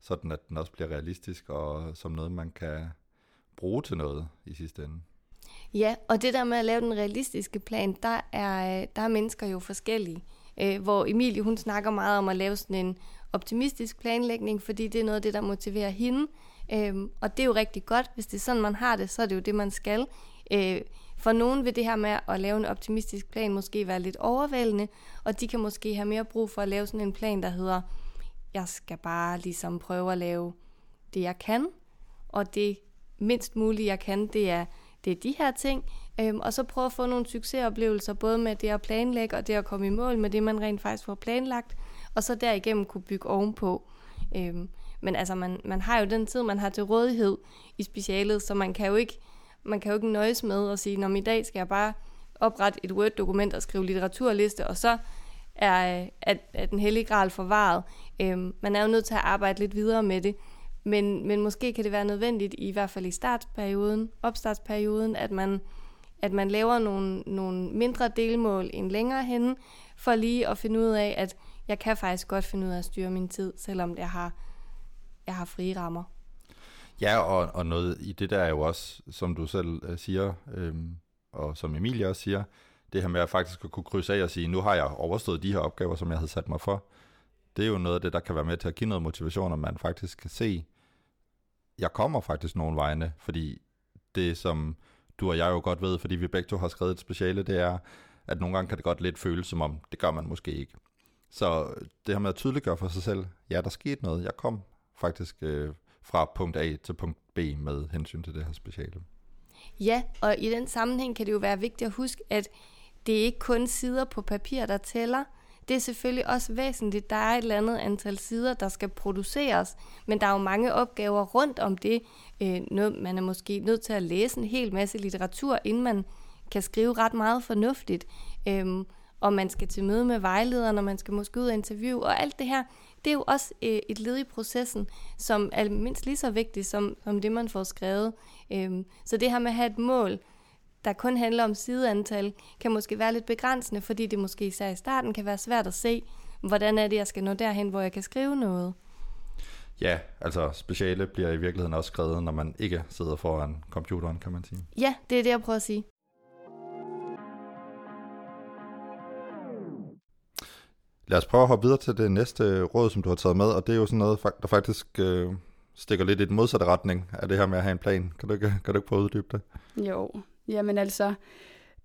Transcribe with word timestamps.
sådan 0.00 0.32
at 0.32 0.48
den 0.48 0.56
også 0.56 0.72
bliver 0.72 0.88
realistisk 0.88 1.48
og 1.48 1.96
som 1.96 2.12
noget, 2.12 2.32
man 2.32 2.50
kan 2.50 2.88
bruge 3.56 3.82
til 3.82 3.96
noget 3.96 4.28
i 4.44 4.54
sidste 4.54 4.84
ende. 4.84 5.00
Ja, 5.74 5.94
og 6.08 6.22
det 6.22 6.34
der 6.34 6.44
med 6.44 6.56
at 6.56 6.64
lave 6.64 6.80
den 6.80 6.92
realistiske 6.92 7.58
plan, 7.58 7.96
der 8.02 8.20
er, 8.32 8.86
der 8.96 9.02
er 9.02 9.08
mennesker 9.08 9.46
jo 9.46 9.58
forskellige. 9.58 10.24
Øh, 10.60 10.82
hvor 10.82 11.06
Emilie, 11.06 11.42
hun 11.42 11.56
snakker 11.56 11.90
meget 11.90 12.18
om 12.18 12.28
at 12.28 12.36
lave 12.36 12.56
sådan 12.56 12.86
en 12.86 12.98
optimistisk 13.32 14.00
planlægning, 14.00 14.62
fordi 14.62 14.88
det 14.88 15.00
er 15.00 15.04
noget 15.04 15.16
af 15.16 15.22
det, 15.22 15.34
der 15.34 15.40
motiverer 15.40 15.90
hende. 15.90 16.26
Øh, 16.72 16.94
og 17.20 17.36
det 17.36 17.42
er 17.42 17.46
jo 17.46 17.52
rigtig 17.52 17.84
godt. 17.84 18.10
Hvis 18.14 18.26
det 18.26 18.36
er 18.36 18.40
sådan, 18.40 18.62
man 18.62 18.74
har 18.74 18.96
det, 18.96 19.10
så 19.10 19.22
er 19.22 19.26
det 19.26 19.34
jo 19.34 19.40
det, 19.40 19.54
man 19.54 19.70
skal. 19.70 20.06
Øh, 20.52 20.80
for 21.22 21.32
nogen 21.32 21.64
vil 21.64 21.76
det 21.76 21.84
her 21.84 21.96
med 21.96 22.18
at 22.28 22.40
lave 22.40 22.56
en 22.56 22.64
optimistisk 22.64 23.30
plan 23.30 23.52
måske 23.52 23.86
være 23.86 24.00
lidt 24.00 24.16
overvældende, 24.16 24.88
og 25.24 25.40
de 25.40 25.48
kan 25.48 25.60
måske 25.60 25.94
have 25.94 26.08
mere 26.08 26.24
brug 26.24 26.50
for 26.50 26.62
at 26.62 26.68
lave 26.68 26.86
sådan 26.86 27.00
en 27.00 27.12
plan, 27.12 27.42
der 27.42 27.48
hedder, 27.48 27.80
jeg 28.54 28.68
skal 28.68 28.96
bare 28.96 29.38
ligesom 29.38 29.78
prøve 29.78 30.12
at 30.12 30.18
lave 30.18 30.52
det, 31.14 31.20
jeg 31.20 31.38
kan, 31.38 31.68
og 32.28 32.54
det 32.54 32.78
mindst 33.18 33.56
mulige, 33.56 33.86
jeg 33.86 34.00
kan, 34.00 34.26
det 34.26 34.50
er, 34.50 34.64
det 35.04 35.10
er 35.10 35.16
de 35.22 35.34
her 35.38 35.50
ting, 35.50 35.84
øhm, 36.20 36.40
og 36.40 36.52
så 36.52 36.62
prøve 36.62 36.86
at 36.86 36.92
få 36.92 37.06
nogle 37.06 37.26
succesoplevelser, 37.26 38.12
både 38.12 38.38
med 38.38 38.56
det 38.56 38.68
at 38.68 38.82
planlægge, 38.82 39.36
og 39.36 39.46
det 39.46 39.54
at 39.54 39.64
komme 39.64 39.86
i 39.86 39.90
mål 39.90 40.18
med 40.18 40.30
det, 40.30 40.42
man 40.42 40.60
rent 40.60 40.80
faktisk 40.80 41.04
får 41.04 41.14
planlagt, 41.14 41.76
og 42.14 42.22
så 42.22 42.34
derigennem 42.34 42.84
kunne 42.84 43.02
bygge 43.02 43.28
ovenpå. 43.28 43.82
Øhm, 44.36 44.68
men 45.00 45.16
altså, 45.16 45.34
man, 45.34 45.60
man 45.64 45.80
har 45.80 46.00
jo 46.00 46.06
den 46.06 46.26
tid, 46.26 46.42
man 46.42 46.58
har 46.58 46.68
til 46.68 46.84
rådighed 46.84 47.38
i 47.78 47.82
specialet, 47.82 48.42
så 48.42 48.54
man 48.54 48.72
kan 48.72 48.86
jo 48.86 48.94
ikke, 48.94 49.18
man 49.64 49.80
kan 49.80 49.90
jo 49.90 49.94
ikke 49.96 50.12
nøjes 50.12 50.42
med 50.42 50.70
at 50.70 50.78
sige, 50.78 51.04
om 51.04 51.16
i 51.16 51.20
dag 51.20 51.46
skal 51.46 51.58
jeg 51.58 51.68
bare 51.68 51.92
oprette 52.40 52.80
et 52.82 52.92
Word-dokument 52.92 53.54
og 53.54 53.62
skrive 53.62 53.86
litteraturliste, 53.86 54.66
og 54.66 54.76
så 54.76 54.98
er, 55.54 56.06
at, 56.22 56.38
at 56.52 56.70
den 56.70 56.78
hellige 56.78 57.04
gral 57.04 57.30
forvaret. 57.30 57.82
Øhm, 58.20 58.54
man 58.60 58.76
er 58.76 58.82
jo 58.82 58.88
nødt 58.88 59.04
til 59.04 59.14
at 59.14 59.20
arbejde 59.24 59.58
lidt 59.58 59.74
videre 59.74 60.02
med 60.02 60.20
det. 60.20 60.36
Men, 60.84 61.28
men 61.28 61.40
måske 61.40 61.72
kan 61.72 61.84
det 61.84 61.92
være 61.92 62.04
nødvendigt, 62.04 62.54
i 62.58 62.70
hvert 62.70 62.90
fald 62.90 63.06
i 63.06 63.10
startperioden, 63.10 64.10
opstartsperioden, 64.22 65.16
at 65.16 65.30
man, 65.30 65.60
at 66.22 66.32
man 66.32 66.50
laver 66.50 66.78
nogle, 66.78 67.20
nogle 67.20 67.70
mindre 67.70 68.10
delmål 68.16 68.70
end 68.72 68.90
længere 68.90 69.24
henne, 69.24 69.56
for 69.96 70.14
lige 70.14 70.48
at 70.48 70.58
finde 70.58 70.80
ud 70.80 70.84
af, 70.84 71.14
at 71.18 71.36
jeg 71.68 71.78
kan 71.78 71.96
faktisk 71.96 72.28
godt 72.28 72.44
finde 72.44 72.66
ud 72.66 72.72
af 72.72 72.78
at 72.78 72.84
styre 72.84 73.10
min 73.10 73.28
tid, 73.28 73.52
selvom 73.56 73.96
jeg 73.96 74.10
har, 74.10 74.32
jeg 75.26 75.34
har 75.34 75.44
frie 75.44 75.76
rammer. 75.76 76.04
Ja, 77.02 77.18
og, 77.18 77.54
og 77.54 77.66
noget 77.66 77.96
i 78.00 78.12
det 78.12 78.30
der 78.30 78.38
er 78.38 78.48
jo 78.48 78.60
også, 78.60 79.02
som 79.10 79.34
du 79.34 79.46
selv 79.46 79.80
øh, 79.82 79.98
siger, 79.98 80.32
øhm, 80.54 80.96
og 81.32 81.56
som 81.56 81.76
Emilie 81.76 82.08
også 82.08 82.22
siger, 82.22 82.44
det 82.92 83.02
her 83.02 83.08
med 83.08 83.20
at 83.20 83.30
faktisk 83.30 83.64
at 83.64 83.70
kunne 83.70 83.84
krydse 83.84 84.14
af 84.14 84.22
og 84.22 84.30
sige, 84.30 84.48
nu 84.48 84.60
har 84.60 84.74
jeg 84.74 84.84
overstået 84.84 85.42
de 85.42 85.52
her 85.52 85.58
opgaver, 85.58 85.94
som 85.94 86.10
jeg 86.10 86.18
havde 86.18 86.30
sat 86.30 86.48
mig 86.48 86.60
for. 86.60 86.84
Det 87.56 87.64
er 87.64 87.68
jo 87.68 87.78
noget 87.78 87.94
af 87.94 88.00
det, 88.00 88.12
der 88.12 88.20
kan 88.20 88.34
være 88.34 88.44
med 88.44 88.56
til 88.56 88.68
at 88.68 88.74
give 88.74 88.88
noget 88.88 89.02
motivation, 89.02 89.52
at 89.52 89.58
man 89.58 89.78
faktisk 89.78 90.18
kan 90.18 90.30
se, 90.30 90.64
jeg 91.78 91.92
kommer 91.92 92.20
faktisk 92.20 92.56
nogle 92.56 92.76
vegne, 92.76 93.12
fordi 93.18 93.62
det, 94.14 94.38
som 94.38 94.76
du 95.18 95.30
og 95.30 95.38
jeg 95.38 95.50
jo 95.50 95.60
godt 95.64 95.82
ved, 95.82 95.98
fordi 95.98 96.16
vi 96.16 96.26
begge 96.26 96.48
to 96.48 96.56
har 96.56 96.68
skrevet 96.68 96.92
et 96.92 97.00
speciale, 97.00 97.42
det 97.42 97.58
er, 97.60 97.78
at 98.26 98.40
nogle 98.40 98.56
gange 98.56 98.68
kan 98.68 98.76
det 98.76 98.84
godt 98.84 99.00
lidt 99.00 99.18
føles 99.18 99.46
som 99.46 99.60
om, 99.60 99.80
det 99.90 99.98
gør 99.98 100.10
man 100.10 100.28
måske 100.28 100.52
ikke. 100.52 100.72
Så 101.30 101.74
det 102.06 102.14
her 102.14 102.18
med 102.18 102.30
at 102.30 102.36
tydeliggøre 102.36 102.76
for 102.76 102.88
sig 102.88 103.02
selv, 103.02 103.26
ja, 103.50 103.60
der 103.60 103.70
skete 103.70 104.04
noget. 104.04 104.24
Jeg 104.24 104.36
kom 104.36 104.62
faktisk 104.96 105.36
øh, 105.40 105.74
fra 106.02 106.24
punkt 106.34 106.56
A 106.56 106.76
til 106.76 106.92
punkt 106.92 107.18
B 107.34 107.38
med 107.38 107.88
hensyn 107.92 108.22
til 108.22 108.34
det 108.34 108.44
her 108.44 108.52
speciale. 108.52 109.02
Ja, 109.80 110.02
og 110.20 110.36
i 110.38 110.50
den 110.50 110.66
sammenhæng 110.66 111.16
kan 111.16 111.26
det 111.26 111.32
jo 111.32 111.38
være 111.38 111.60
vigtigt 111.60 111.86
at 111.86 111.92
huske, 111.92 112.22
at 112.30 112.48
det 113.06 113.20
er 113.20 113.24
ikke 113.24 113.38
kun 113.38 113.66
sider 113.66 114.04
på 114.04 114.22
papir, 114.22 114.66
der 114.66 114.78
tæller. 114.78 115.24
Det 115.68 115.76
er 115.76 115.80
selvfølgelig 115.80 116.28
også 116.28 116.52
væsentligt. 116.52 117.10
Der 117.10 117.16
er 117.16 117.38
et 117.38 117.42
eller 117.42 117.56
andet 117.56 117.78
antal 117.78 118.18
sider, 118.18 118.54
der 118.54 118.68
skal 118.68 118.88
produceres, 118.88 119.76
men 120.06 120.20
der 120.20 120.26
er 120.26 120.32
jo 120.32 120.38
mange 120.38 120.74
opgaver 120.74 121.24
rundt 121.24 121.58
om 121.58 121.78
det. 121.78 122.02
Øh, 122.42 122.60
noget, 122.70 123.02
man 123.02 123.18
er 123.18 123.22
måske 123.22 123.58
nødt 123.58 123.80
til 123.80 123.92
at 123.92 124.02
læse 124.02 124.38
en 124.38 124.44
hel 124.44 124.74
masse 124.74 124.98
litteratur, 124.98 125.58
inden 125.64 125.82
man 125.82 126.04
kan 126.50 126.62
skrive 126.62 126.92
ret 126.92 127.14
meget 127.14 127.42
fornuftigt. 127.42 128.06
Øhm, 128.48 128.86
og 129.20 129.32
man 129.32 129.50
skal 129.50 129.68
til 129.68 129.84
møde 129.84 130.04
med 130.04 130.18
vejlederen, 130.18 130.78
og 130.78 130.84
man 130.84 130.98
skal 130.98 131.14
måske 131.14 131.40
ud 131.40 131.46
og 131.46 131.54
interview, 131.54 132.00
og 132.00 132.20
alt 132.20 132.38
det 132.38 132.46
her, 132.46 132.62
det 133.04 133.10
er 133.10 133.14
jo 133.14 133.24
også 133.26 133.54
øh, 133.62 133.78
et 133.88 134.00
led 134.00 134.18
i 134.18 134.24
processen, 134.24 134.88
som 135.18 135.50
er 135.52 135.68
mindst 135.68 136.06
lige 136.06 136.16
så 136.16 136.30
vigtigt 136.30 136.66
som, 136.66 136.96
som 137.04 137.20
det, 137.20 137.32
man 137.32 137.48
får 137.48 137.62
skrevet. 137.64 138.12
Øhm, 138.52 138.84
så 139.04 139.16
det 139.16 139.30
her 139.30 139.38
med 139.38 139.50
at 139.50 139.54
have 139.54 139.70
et 139.70 139.78
mål, 139.78 140.18
der 140.84 140.92
kun 140.92 141.16
handler 141.16 141.44
om 141.44 141.54
sideantal, 141.54 142.32
kan 142.60 142.72
måske 142.72 142.98
være 142.98 143.12
lidt 143.12 143.26
begrænsende, 143.26 143.80
fordi 143.80 144.06
det 144.06 144.18
måske 144.18 144.46
især 144.46 144.68
i 144.68 144.76
starten 144.76 145.12
kan 145.12 145.24
være 145.24 145.38
svært 145.38 145.66
at 145.66 145.74
se, 145.74 146.02
hvordan 146.40 146.78
er 146.78 146.88
det, 146.88 146.96
jeg 146.96 147.06
skal 147.06 147.24
nå 147.24 147.34
derhen, 147.34 147.68
hvor 147.68 147.80
jeg 147.80 147.92
kan 147.92 148.02
skrive 148.02 148.36
noget. 148.36 148.74
Ja, 149.80 149.98
altså 150.20 150.50
speciale 150.52 151.06
bliver 151.06 151.28
i 151.28 151.36
virkeligheden 151.36 151.74
også 151.74 151.88
skrevet, 151.88 152.22
når 152.22 152.32
man 152.32 152.54
ikke 152.58 152.84
sidder 152.88 153.16
foran 153.16 153.64
computeren, 153.70 154.18
kan 154.18 154.32
man 154.32 154.44
sige. 154.44 154.60
Ja, 154.78 154.94
det 155.10 155.18
er 155.18 155.22
det, 155.22 155.30
jeg 155.30 155.42
prøver 155.42 155.56
at 155.56 155.62
sige. 155.62 155.84
Lad 161.06 161.18
os 161.18 161.26
prøve 161.26 161.42
at 161.42 161.48
hoppe 161.48 161.62
videre 161.66 161.78
til 161.78 161.96
det 161.96 162.10
næste 162.10 162.62
råd, 162.62 162.90
som 162.90 163.02
du 163.02 163.08
har 163.08 163.16
taget 163.16 163.36
med, 163.36 163.46
og 163.46 163.66
det 163.66 163.72
er 163.72 163.76
jo 163.76 163.86
sådan 163.86 163.98
noget, 163.98 164.18
der 164.42 164.48
faktisk 164.48 164.86
øh, 164.98 165.32
stikker 165.74 166.04
lidt 166.04 166.20
i 166.20 166.24
den 166.24 166.36
modsatte 166.36 166.66
retning 166.66 167.10
af 167.12 167.28
det 167.28 167.38
her 167.38 167.46
med 167.46 167.58
at 167.58 167.62
have 167.62 167.72
en 167.72 167.78
plan. 167.78 168.12
Kan 168.18 168.28
du 168.28 168.34
ikke, 168.34 168.54
kan 168.64 168.74
du 168.74 168.78
ikke 168.78 168.88
prøve 168.88 169.00
at 169.00 169.04
uddybe 169.04 169.26
det? 169.32 169.40
Jo, 169.88 170.10
jamen 170.48 170.78
altså, 170.78 171.14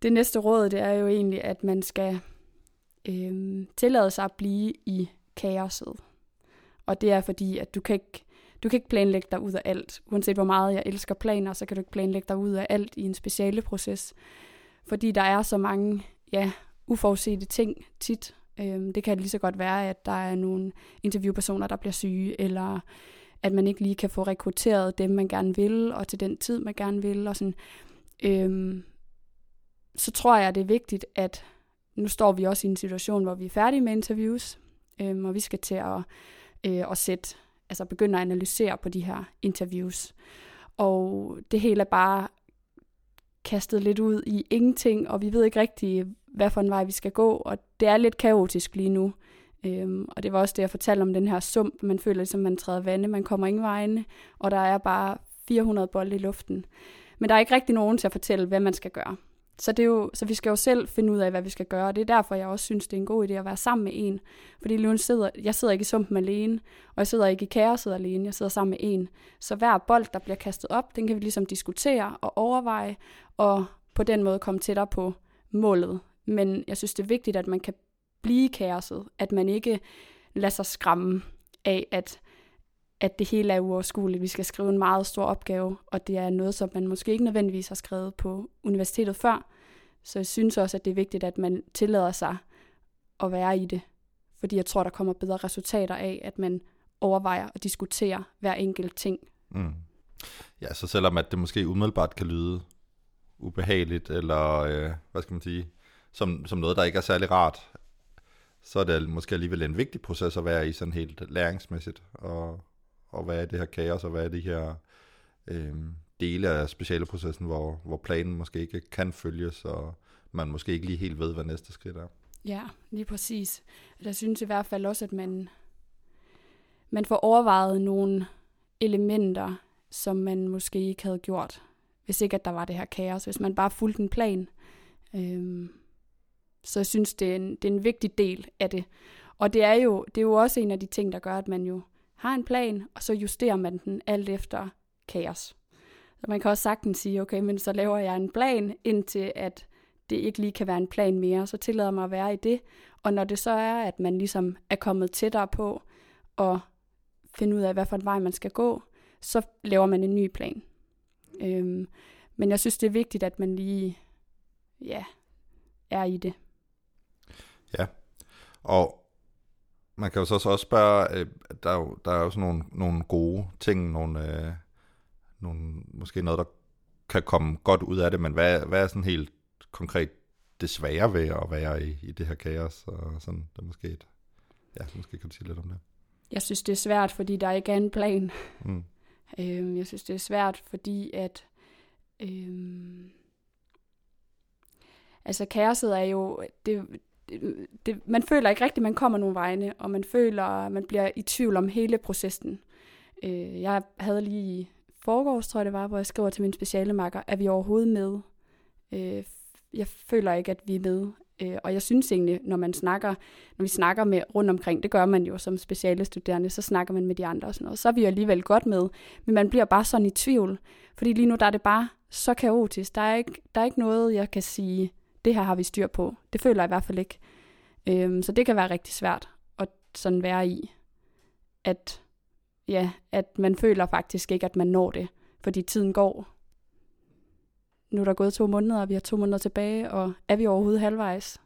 det 0.02 0.14
næste 0.14 0.40
råd, 0.40 0.70
det 0.70 0.80
er 0.80 0.92
jo 0.92 1.08
egentlig, 1.08 1.44
at 1.44 1.64
man 1.64 1.82
skal 1.82 2.20
øh, 3.10 3.66
tillade 3.78 4.12
sig 4.12 4.26
at 4.26 4.32
blive 4.32 4.74
i 4.86 5.10
kaoset. 5.36 5.94
Og 6.86 7.02
det 7.02 7.12
er 7.12 7.22
fordi, 7.22 7.58
at 7.58 7.76
du 7.76 7.82
kan 7.82 7.94
ikke 7.94 8.24
du 8.64 8.70
kan 8.70 8.78
ikke 8.78 8.90
planlægge 8.90 9.28
dig 9.32 9.40
ud 9.40 9.52
af 9.52 9.62
alt. 9.66 10.02
Uanset 10.12 10.36
hvor 10.36 10.44
meget 10.44 10.74
jeg 10.74 10.84
elsker 10.86 11.16
planer, 11.16 11.54
så 11.54 11.66
kan 11.66 11.76
du 11.76 11.82
ikke 11.82 11.92
planlægge 11.92 12.26
dig 12.28 12.38
ud 12.38 12.52
af 12.52 12.68
alt 12.70 12.94
i 12.98 13.02
en 13.02 13.14
speciale 13.14 13.62
proces. 13.62 14.14
Fordi 14.88 15.12
der 15.12 15.22
er 15.22 15.42
så 15.42 15.58
mange 15.58 16.06
ja, 16.32 16.52
uforudsete 16.88 17.46
ting 17.46 17.86
tit. 18.00 18.36
Øhm, 18.60 18.94
det 18.94 19.04
kan 19.04 19.18
lige 19.18 19.30
så 19.30 19.38
godt 19.38 19.60
være, 19.60 19.90
at 19.90 20.06
der 20.06 20.12
er 20.12 20.36
nogle 20.36 20.72
interviewpersoner, 21.04 21.68
der 21.68 21.76
bliver 21.76 21.94
syge, 21.94 22.42
eller 22.42 22.80
at 23.44 23.54
man 23.54 23.68
ikke 23.68 23.82
lige 23.82 23.96
kan 23.96 24.10
få 24.10 24.24
rekrutteret 24.24 24.98
dem, 24.98 25.10
man 25.10 25.28
gerne 25.28 25.56
vil, 25.56 25.94
og 25.94 26.08
til 26.08 26.20
den 26.20 26.38
tid, 26.38 26.60
man 26.60 26.74
gerne 26.74 27.02
vil. 27.02 27.28
Og 27.28 27.36
sådan. 27.36 27.54
Øhm, 28.24 28.84
så 29.96 30.12
tror 30.12 30.38
jeg, 30.38 30.56
det 30.56 30.62
er 30.62 30.66
vigtigt, 30.66 31.06
at 31.16 31.46
nu 31.96 32.08
står 32.08 32.32
vi 32.32 32.44
også 32.44 32.68
i 32.68 32.70
en 32.70 32.76
situation, 32.76 33.24
hvor 33.24 33.36
vi 33.36 33.46
er 33.46 33.50
færdige 33.50 33.82
med 33.82 33.92
interviews, 33.92 34.60
øhm, 35.02 35.26
og 35.26 35.34
vi 35.34 35.40
skal 35.40 35.60
til 35.60 35.76
at, 35.76 35.98
øh, 36.66 36.92
at 36.92 36.98
sætte, 36.98 37.36
altså 37.70 37.86
begynde 37.86 38.18
at 38.18 38.22
analysere 38.22 38.78
på 38.78 38.90
de 38.90 39.06
her 39.06 39.24
interviews. 39.42 40.16
Og 40.78 41.38
det 41.52 41.62
hele 41.62 41.82
er 41.82 41.86
bare 41.86 42.28
kastet 43.48 43.84
lidt 43.84 44.00
ud 44.00 44.22
i 44.28 44.46
ingenting, 44.50 45.10
og 45.10 45.22
vi 45.22 45.34
ved 45.34 45.44
ikke 45.44 45.60
rigtig, 45.60 46.06
hvad 46.28 46.50
for 46.50 46.62
en 46.62 46.70
vej 46.70 46.84
vi 46.84 46.92
skal 46.92 47.12
gå, 47.12 47.32
og 47.32 47.58
det 47.80 47.88
er 47.88 47.98
lidt 47.98 48.18
kaotisk 48.18 48.76
lige 48.76 48.90
nu. 48.90 49.14
Øhm, 49.66 50.06
og 50.10 50.24
det 50.24 50.34
var 50.34 50.40
også 50.40 50.54
det, 50.56 50.62
jeg 50.62 50.70
fortalte 50.70 51.02
om 51.02 51.14
den 51.14 51.28
her 51.28 51.40
sump. 51.40 51.84
Man 51.84 52.00
føler 52.00 52.18
ligesom, 52.18 52.40
man 52.40 52.58
træder 52.58 52.80
vande, 52.80 53.08
man 53.08 53.24
kommer 53.24 53.48
ingen 53.48 53.64
vegne, 53.64 54.06
og 54.40 54.52
der 54.52 54.58
er 54.58 54.78
bare 54.78 55.18
400 55.48 55.88
bolde 55.88 56.16
i 56.16 56.20
luften. 56.20 56.66
Men 57.20 57.30
der 57.30 57.36
er 57.36 57.40
ikke 57.40 57.56
rigtig 57.56 57.76
nogen 57.76 57.98
til 57.98 58.08
at 58.08 58.12
fortælle, 58.12 58.46
hvad 58.46 58.60
man 58.60 58.74
skal 58.74 58.92
gøre. 58.92 59.16
Så, 59.60 59.72
det 59.72 59.84
er 59.84 59.88
jo, 59.88 60.10
så 60.14 60.26
vi 60.26 60.34
skal 60.34 60.50
jo 60.50 60.56
selv 60.56 60.88
finde 60.88 61.14
ud 61.14 61.18
af, 61.18 61.32
hvad 61.32 61.42
vi 61.42 61.50
skal 61.50 61.66
gøre, 61.66 61.88
og 61.88 61.96
det 61.96 62.02
er 62.02 62.16
derfor, 62.16 62.36
jeg 62.36 62.48
også 62.48 62.66
synes, 62.66 62.88
det 62.88 62.98
er 62.98 63.02
en 63.02 63.06
god 63.06 63.30
idé 63.30 63.34
at 63.34 63.46
være 63.46 63.58
sammen 63.58 63.84
med 63.84 63.92
en. 63.96 64.20
Fordi 64.62 64.78
lige 64.78 64.98
sidder, 64.98 65.30
jeg 65.44 65.56
sidder 65.56 65.72
ikke 65.72 65.82
i 65.82 65.86
sumpen 65.86 66.18
alene, 66.18 66.60
og 66.88 66.98
jeg 66.98 67.08
sidder 67.08 67.28
ikke 67.28 67.44
i 67.44 67.48
kaoset 67.48 67.94
alene, 67.94 68.26
jeg 68.26 68.34
sidder 68.34 68.50
sammen 68.50 68.70
med 68.70 68.78
en. 68.82 69.10
Så 69.40 69.56
hver 69.56 69.78
bold, 69.78 70.06
der 70.14 70.20
bliver 70.20 70.36
kastet 70.36 70.70
op, 70.70 70.96
den 70.96 71.08
kan 71.08 71.16
vi 71.16 71.22
ligesom 71.22 71.46
diskutere 71.46 72.18
og 72.22 72.38
overveje, 72.38 72.96
og 73.38 73.66
på 73.94 74.04
den 74.04 74.24
måde 74.24 74.40
komme 74.40 74.60
tættere 74.60 74.88
på 74.88 75.14
målet. 75.52 76.00
Men 76.26 76.64
jeg 76.68 76.78
synes, 76.78 76.94
det 76.94 77.04
er 77.04 77.08
vigtigt, 77.08 77.38
at 77.38 77.48
man 77.48 77.60
kan 77.60 77.74
blive 78.22 78.46
i 78.46 78.48
kaoset, 78.48 79.04
at 79.20 79.32
man 79.32 79.50
ikke 79.50 79.80
lader 80.34 80.50
sig 80.50 80.66
skræmme 80.66 81.22
af, 81.66 81.88
at 81.92 82.20
at 83.00 83.20
det 83.20 83.30
hele 83.30 83.54
er 83.54 83.60
uoverskueligt. 83.60 84.22
Vi 84.22 84.28
skal 84.28 84.46
skrive 84.46 84.70
en 84.70 84.78
meget 84.78 85.06
stor 85.06 85.24
opgave, 85.24 85.78
og 85.88 86.08
det 86.08 86.18
er 86.18 86.30
noget, 86.30 86.56
som 86.56 86.70
man 86.74 86.88
måske 86.88 87.12
ikke 87.12 87.24
nødvendigvis 87.24 87.68
har 87.68 87.76
skrevet 87.76 88.16
på 88.16 88.50
universitetet 88.64 89.16
før. 89.16 89.50
Så 90.04 90.20
jeg 90.20 90.26
synes 90.26 90.58
også, 90.58 90.78
at 90.78 90.86
det 90.86 90.92
er 90.92 90.96
vigtigt, 90.96 91.24
at 91.24 91.38
man 91.38 91.64
tillader 91.74 92.12
sig 92.12 92.38
at 93.24 93.32
være 93.32 93.58
i 93.58 93.66
det. 93.66 93.82
Fordi 94.40 94.56
jeg 94.56 94.66
tror, 94.66 94.84
der 94.84 94.90
kommer 94.90 95.14
bedre 95.14 95.38
resultater 95.38 95.96
af, 95.96 96.22
at 96.24 96.40
man 96.40 96.62
overvejer 97.02 97.48
og 97.56 97.64
diskuterer 97.64 98.24
hver 98.40 98.54
enkelt 98.54 98.96
ting. 98.96 99.20
Mm. 99.50 99.74
Ja, 100.62 100.74
så 100.74 100.88
selvom 100.88 101.18
at 101.18 101.32
det 101.32 101.40
måske 101.40 101.68
umiddelbart 101.68 102.16
kan 102.16 102.28
lyde 102.28 102.62
ubehageligt, 103.40 104.10
eller 104.10 104.60
øh, 104.60 104.92
hvad 105.12 105.22
skal 105.22 105.34
man 105.34 105.42
sige, 105.42 105.68
som, 106.12 106.46
som 106.46 106.58
noget, 106.58 106.78
der 106.78 106.84
ikke 106.84 106.98
er 106.98 107.02
særlig 107.02 107.32
rart, 107.32 107.72
så 108.64 108.80
er 108.80 108.84
det 108.84 109.10
måske 109.10 109.36
alligevel 109.36 109.62
en 109.62 109.78
vigtig 109.78 110.02
proces 110.02 110.38
at 110.38 110.46
være 110.46 110.70
i 110.70 110.72
sådan 110.72 110.94
helt 110.94 111.32
læringsmæssigt, 111.32 112.04
og, 112.14 112.60
og 113.18 113.24
hvad 113.24 113.42
er 113.42 113.46
det 113.46 113.60
her 113.60 113.66
kaos, 113.66 114.04
og 114.04 114.10
hvad 114.10 114.26
er 114.26 114.30
de 114.30 114.40
her 114.40 114.76
øh, 115.48 115.74
dele 116.20 116.50
af 116.50 116.70
specialeprocessen, 116.70 117.46
hvor, 117.46 117.82
hvor 117.84 117.98
planen 117.98 118.38
måske 118.38 118.60
ikke 118.60 118.82
kan 118.82 119.14
følges, 119.14 119.66
og 119.66 119.94
man 120.32 120.48
måske 120.48 120.72
ikke 120.72 120.86
lige 120.86 120.98
helt 120.98 121.20
ved, 121.20 121.34
hvad 121.34 121.44
næste 121.44 121.74
skridt 121.74 121.98
er. 121.98 122.08
Ja, 122.46 122.62
lige 122.92 123.06
præcis. 123.06 123.64
Jeg 124.02 124.16
synes 124.16 124.42
i 124.42 124.46
hvert 124.46 124.66
fald 124.66 124.86
også, 124.86 125.06
at 125.06 125.14
man, 125.14 125.50
man 126.90 127.06
får 127.06 127.16
overvejet 127.16 127.82
nogle 127.82 128.26
elementer, 128.80 129.56
som 129.90 130.16
man 130.16 130.48
måske 130.48 130.80
ikke 130.80 131.04
havde 131.04 131.20
gjort, 131.20 131.62
hvis 132.06 132.22
ikke 132.22 132.36
at 132.36 132.46
der 132.46 132.52
var 132.52 132.66
det 132.66 132.76
her 132.76 132.86
kaos, 132.86 133.24
hvis 133.24 133.40
man 133.40 133.56
bare 133.56 133.72
fulgte 133.72 134.02
en 134.02 134.10
plan. 134.10 134.50
Øhm, 135.16 135.70
så 136.64 136.80
jeg 136.80 136.86
synes, 136.86 137.14
det 137.14 137.32
er, 137.32 137.36
en, 137.36 137.56
det 137.56 137.66
er 137.66 137.74
en 137.74 137.84
vigtig 137.84 138.18
del 138.18 138.48
af 138.60 138.70
det. 138.70 138.84
Og 139.38 139.54
det 139.54 139.64
er, 139.64 139.74
jo, 139.74 140.06
det 140.16 140.18
er 140.18 140.26
jo 140.26 140.34
også 140.34 140.60
en 140.60 140.72
af 140.72 140.80
de 140.80 140.86
ting, 140.86 141.12
der 141.12 141.20
gør, 141.20 141.38
at 141.38 141.48
man 141.48 141.64
jo 141.64 141.82
har 142.18 142.36
en 142.36 142.44
plan, 142.46 142.88
og 142.94 143.04
så 143.04 143.14
justerer 143.14 143.56
man 143.56 143.78
den 143.78 144.02
alt 144.08 144.30
efter 144.30 144.70
kaos. 145.08 145.56
Så 146.20 146.26
man 146.28 146.40
kan 146.40 146.52
også 146.52 146.64
sagtens 146.64 146.98
sige, 146.98 147.22
okay, 147.22 147.40
men 147.40 147.60
så 147.60 147.74
laver 147.74 147.98
jeg 147.98 148.16
en 148.16 148.32
plan, 148.32 148.76
indtil 148.84 149.32
at 149.36 149.68
det 150.10 150.16
ikke 150.16 150.40
lige 150.40 150.52
kan 150.52 150.68
være 150.68 150.78
en 150.78 150.88
plan 150.88 151.20
mere, 151.20 151.48
så 151.48 151.58
tillader 151.58 151.92
mig 151.92 152.04
at 152.04 152.12
være 152.12 152.34
i 152.34 152.38
det. 152.38 152.62
Og 153.04 153.14
når 153.14 153.24
det 153.24 153.40
så 153.40 153.52
er, 153.52 153.84
at 153.84 154.00
man 154.00 154.18
ligesom 154.18 154.58
er 154.70 154.76
kommet 154.76 155.12
tættere 155.12 155.48
på 155.48 155.82
at 156.38 156.60
finde 157.36 157.56
ud 157.56 157.62
af, 157.62 157.74
hvad 157.74 157.86
for 157.86 157.96
en 157.96 158.06
vej 158.06 158.20
man 158.20 158.32
skal 158.32 158.52
gå, 158.52 158.84
så 159.22 159.42
laver 159.64 159.86
man 159.86 160.04
en 160.04 160.16
ny 160.16 160.28
plan. 160.28 160.62
Øhm, 161.42 161.88
men 162.36 162.50
jeg 162.50 162.60
synes, 162.60 162.78
det 162.78 162.88
er 162.88 162.92
vigtigt, 162.92 163.24
at 163.24 163.40
man 163.40 163.56
lige 163.56 163.98
ja, 164.82 165.04
er 165.90 166.04
i 166.04 166.18
det. 166.18 166.34
Ja, 167.80 167.86
og 168.64 169.07
man 169.98 170.12
kan 170.12 170.20
jo 170.20 170.26
så 170.26 170.34
også 170.36 170.58
spørge, 170.58 171.20
øh, 171.20 171.28
der, 171.64 171.70
er 171.70 171.76
jo, 171.76 171.98
der 172.06 172.12
er 172.12 172.24
jo 172.24 172.30
sådan 172.30 172.44
nogle, 172.44 172.64
nogle 172.72 173.04
gode 173.04 173.48
ting, 173.60 173.92
nogle, 173.92 174.46
øh, 174.48 174.54
nogle, 175.40 175.84
måske 175.88 176.22
noget, 176.22 176.38
der 176.38 176.44
kan 177.10 177.24
komme 177.24 177.58
godt 177.64 177.84
ud 177.84 177.98
af 177.98 178.12
det, 178.12 178.20
men 178.20 178.34
hvad, 178.34 178.66
hvad 178.66 178.84
er 178.84 178.88
sådan 178.88 179.04
helt 179.04 179.34
konkret 179.72 180.10
det 180.62 180.70
svære 180.70 181.14
ved 181.14 181.28
at 181.28 181.52
være 181.52 181.84
i, 181.84 181.98
i 182.02 182.12
det 182.12 182.28
her 182.28 182.36
kaos? 182.36 182.84
Og 182.88 183.22
sådan, 183.22 183.50
det 183.56 183.62
er 183.62 183.66
måske 183.66 183.88
et, 183.88 184.08
ja, 184.80 184.86
måske 184.96 185.18
kan 185.18 185.30
du 185.30 185.36
sige 185.36 185.48
lidt 185.48 185.60
om 185.60 185.68
det. 185.68 185.80
Jeg 186.32 186.42
synes, 186.42 186.64
det 186.64 186.72
er 186.72 186.78
svært, 186.78 187.12
fordi 187.12 187.38
der 187.38 187.52
ikke 187.52 187.72
er 187.72 187.78
en 187.78 187.92
plan. 187.92 188.32
Mm. 188.60 188.84
Øhm, 189.40 189.78
jeg 189.78 189.88
synes, 189.88 190.04
det 190.04 190.14
er 190.14 190.20
svært, 190.20 190.64
fordi 190.70 191.12
at 191.14 191.46
øhm, 192.20 193.12
altså 195.26 195.46
kaoset 195.46 195.98
er 196.00 196.04
jo, 196.04 196.44
det, 196.66 196.88
det, 197.86 198.00
man 198.06 198.24
føler 198.24 198.50
ikke 198.50 198.64
rigtigt, 198.64 198.78
at 198.78 198.84
man 198.84 198.94
kommer 198.94 199.18
nogen 199.18 199.36
vegne, 199.36 199.74
og 199.80 199.92
man 199.92 200.04
føler, 200.04 200.44
at 200.44 200.72
man 200.72 200.86
bliver 200.88 201.12
i 201.16 201.22
tvivl 201.22 201.58
om 201.58 201.68
hele 201.68 201.98
processen. 201.98 202.60
Øh, 203.24 203.62
jeg 203.62 203.82
havde 203.98 204.22
lige 204.22 204.60
i 204.60 204.72
forgårs, 205.00 205.48
tror 205.48 205.60
jeg 205.60 205.66
det 205.66 205.74
var, 205.74 205.88
hvor 205.88 205.98
jeg 205.98 206.06
skriver 206.06 206.30
til 206.30 206.42
min 206.42 206.54
specialemakker, 206.54 207.22
er 207.28 207.36
vi 207.36 207.48
overhovedet 207.48 207.88
med? 207.88 208.20
Øh, 208.92 209.24
jeg 209.74 209.88
føler 209.88 210.34
ikke, 210.34 210.52
at 210.52 210.62
vi 210.66 210.76
er 210.76 210.80
med. 210.80 211.08
Øh, 211.42 211.58
og 211.64 211.74
jeg 211.74 211.82
synes 211.82 212.12
egentlig, 212.12 212.40
når 212.44 212.58
man 212.58 212.74
snakker, 212.74 213.14
når 213.58 213.64
vi 213.64 213.68
snakker 213.68 214.04
med 214.04 214.22
rundt 214.36 214.50
omkring, 214.50 214.84
det 214.84 214.92
gør 214.92 215.06
man 215.06 215.24
jo 215.24 215.38
som 215.38 215.58
speciale 215.58 216.06
studerende, 216.06 216.50
så 216.50 216.62
snakker 216.62 216.94
man 216.94 217.06
med 217.06 217.16
de 217.16 217.26
andre 217.26 217.48
og 217.48 217.56
sådan 217.56 217.66
noget, 217.66 217.80
så 217.80 217.88
er 217.88 217.94
vi 217.94 218.02
jo 218.02 218.08
alligevel 218.08 218.44
godt 218.44 218.66
med, 218.66 218.90
men 219.26 219.36
man 219.36 219.50
bliver 219.50 219.66
bare 219.66 219.84
sådan 219.84 220.06
i 220.06 220.10
tvivl, 220.10 220.60
fordi 220.98 221.14
lige 221.14 221.26
nu 221.26 221.36
der 221.36 221.46
er 221.46 221.50
det 221.50 221.62
bare 221.62 221.90
så 222.10 222.34
kaotisk. 222.34 222.96
Der 222.96 223.02
er 223.02 223.16
ikke, 223.16 223.32
der 223.56 223.62
er 223.62 223.66
ikke 223.66 223.80
noget, 223.80 224.14
jeg 224.14 224.32
kan 224.32 224.42
sige, 224.42 224.94
det 225.26 225.36
her 225.36 225.42
har 225.42 225.56
vi 225.56 225.64
styr 225.64 225.88
på. 225.88 226.16
Det 226.34 226.42
føler 226.42 226.64
jeg 226.64 226.68
i 226.68 226.74
hvert 226.74 226.84
fald 226.84 227.00
ikke. 227.00 227.20
Øhm, 227.88 228.24
så 228.24 228.32
det 228.32 228.46
kan 228.46 228.56
være 228.56 228.70
rigtig 228.70 228.94
svært 228.94 229.30
at 229.58 229.70
sådan 229.96 230.24
være 230.24 230.48
i, 230.48 230.74
at, 231.64 232.04
ja, 232.68 232.92
at 233.12 233.40
man 233.40 233.56
føler 233.56 233.86
faktisk 233.86 234.32
ikke, 234.32 234.46
at 234.46 234.56
man 234.56 234.68
når 234.68 234.92
det, 234.92 235.08
fordi 235.44 235.62
tiden 235.62 235.94
går. 235.94 236.28
Nu 237.92 238.02
er 238.02 238.06
der 238.06 238.14
gået 238.14 238.34
to 238.34 238.48
måneder, 238.48 238.82
og 238.82 238.90
vi 238.90 238.94
har 238.94 239.02
to 239.02 239.18
måneder 239.18 239.38
tilbage, 239.38 239.92
og 239.92 240.14
er 240.28 240.36
vi 240.36 240.48
overhovedet 240.48 240.82
halvvejs? 240.82 241.42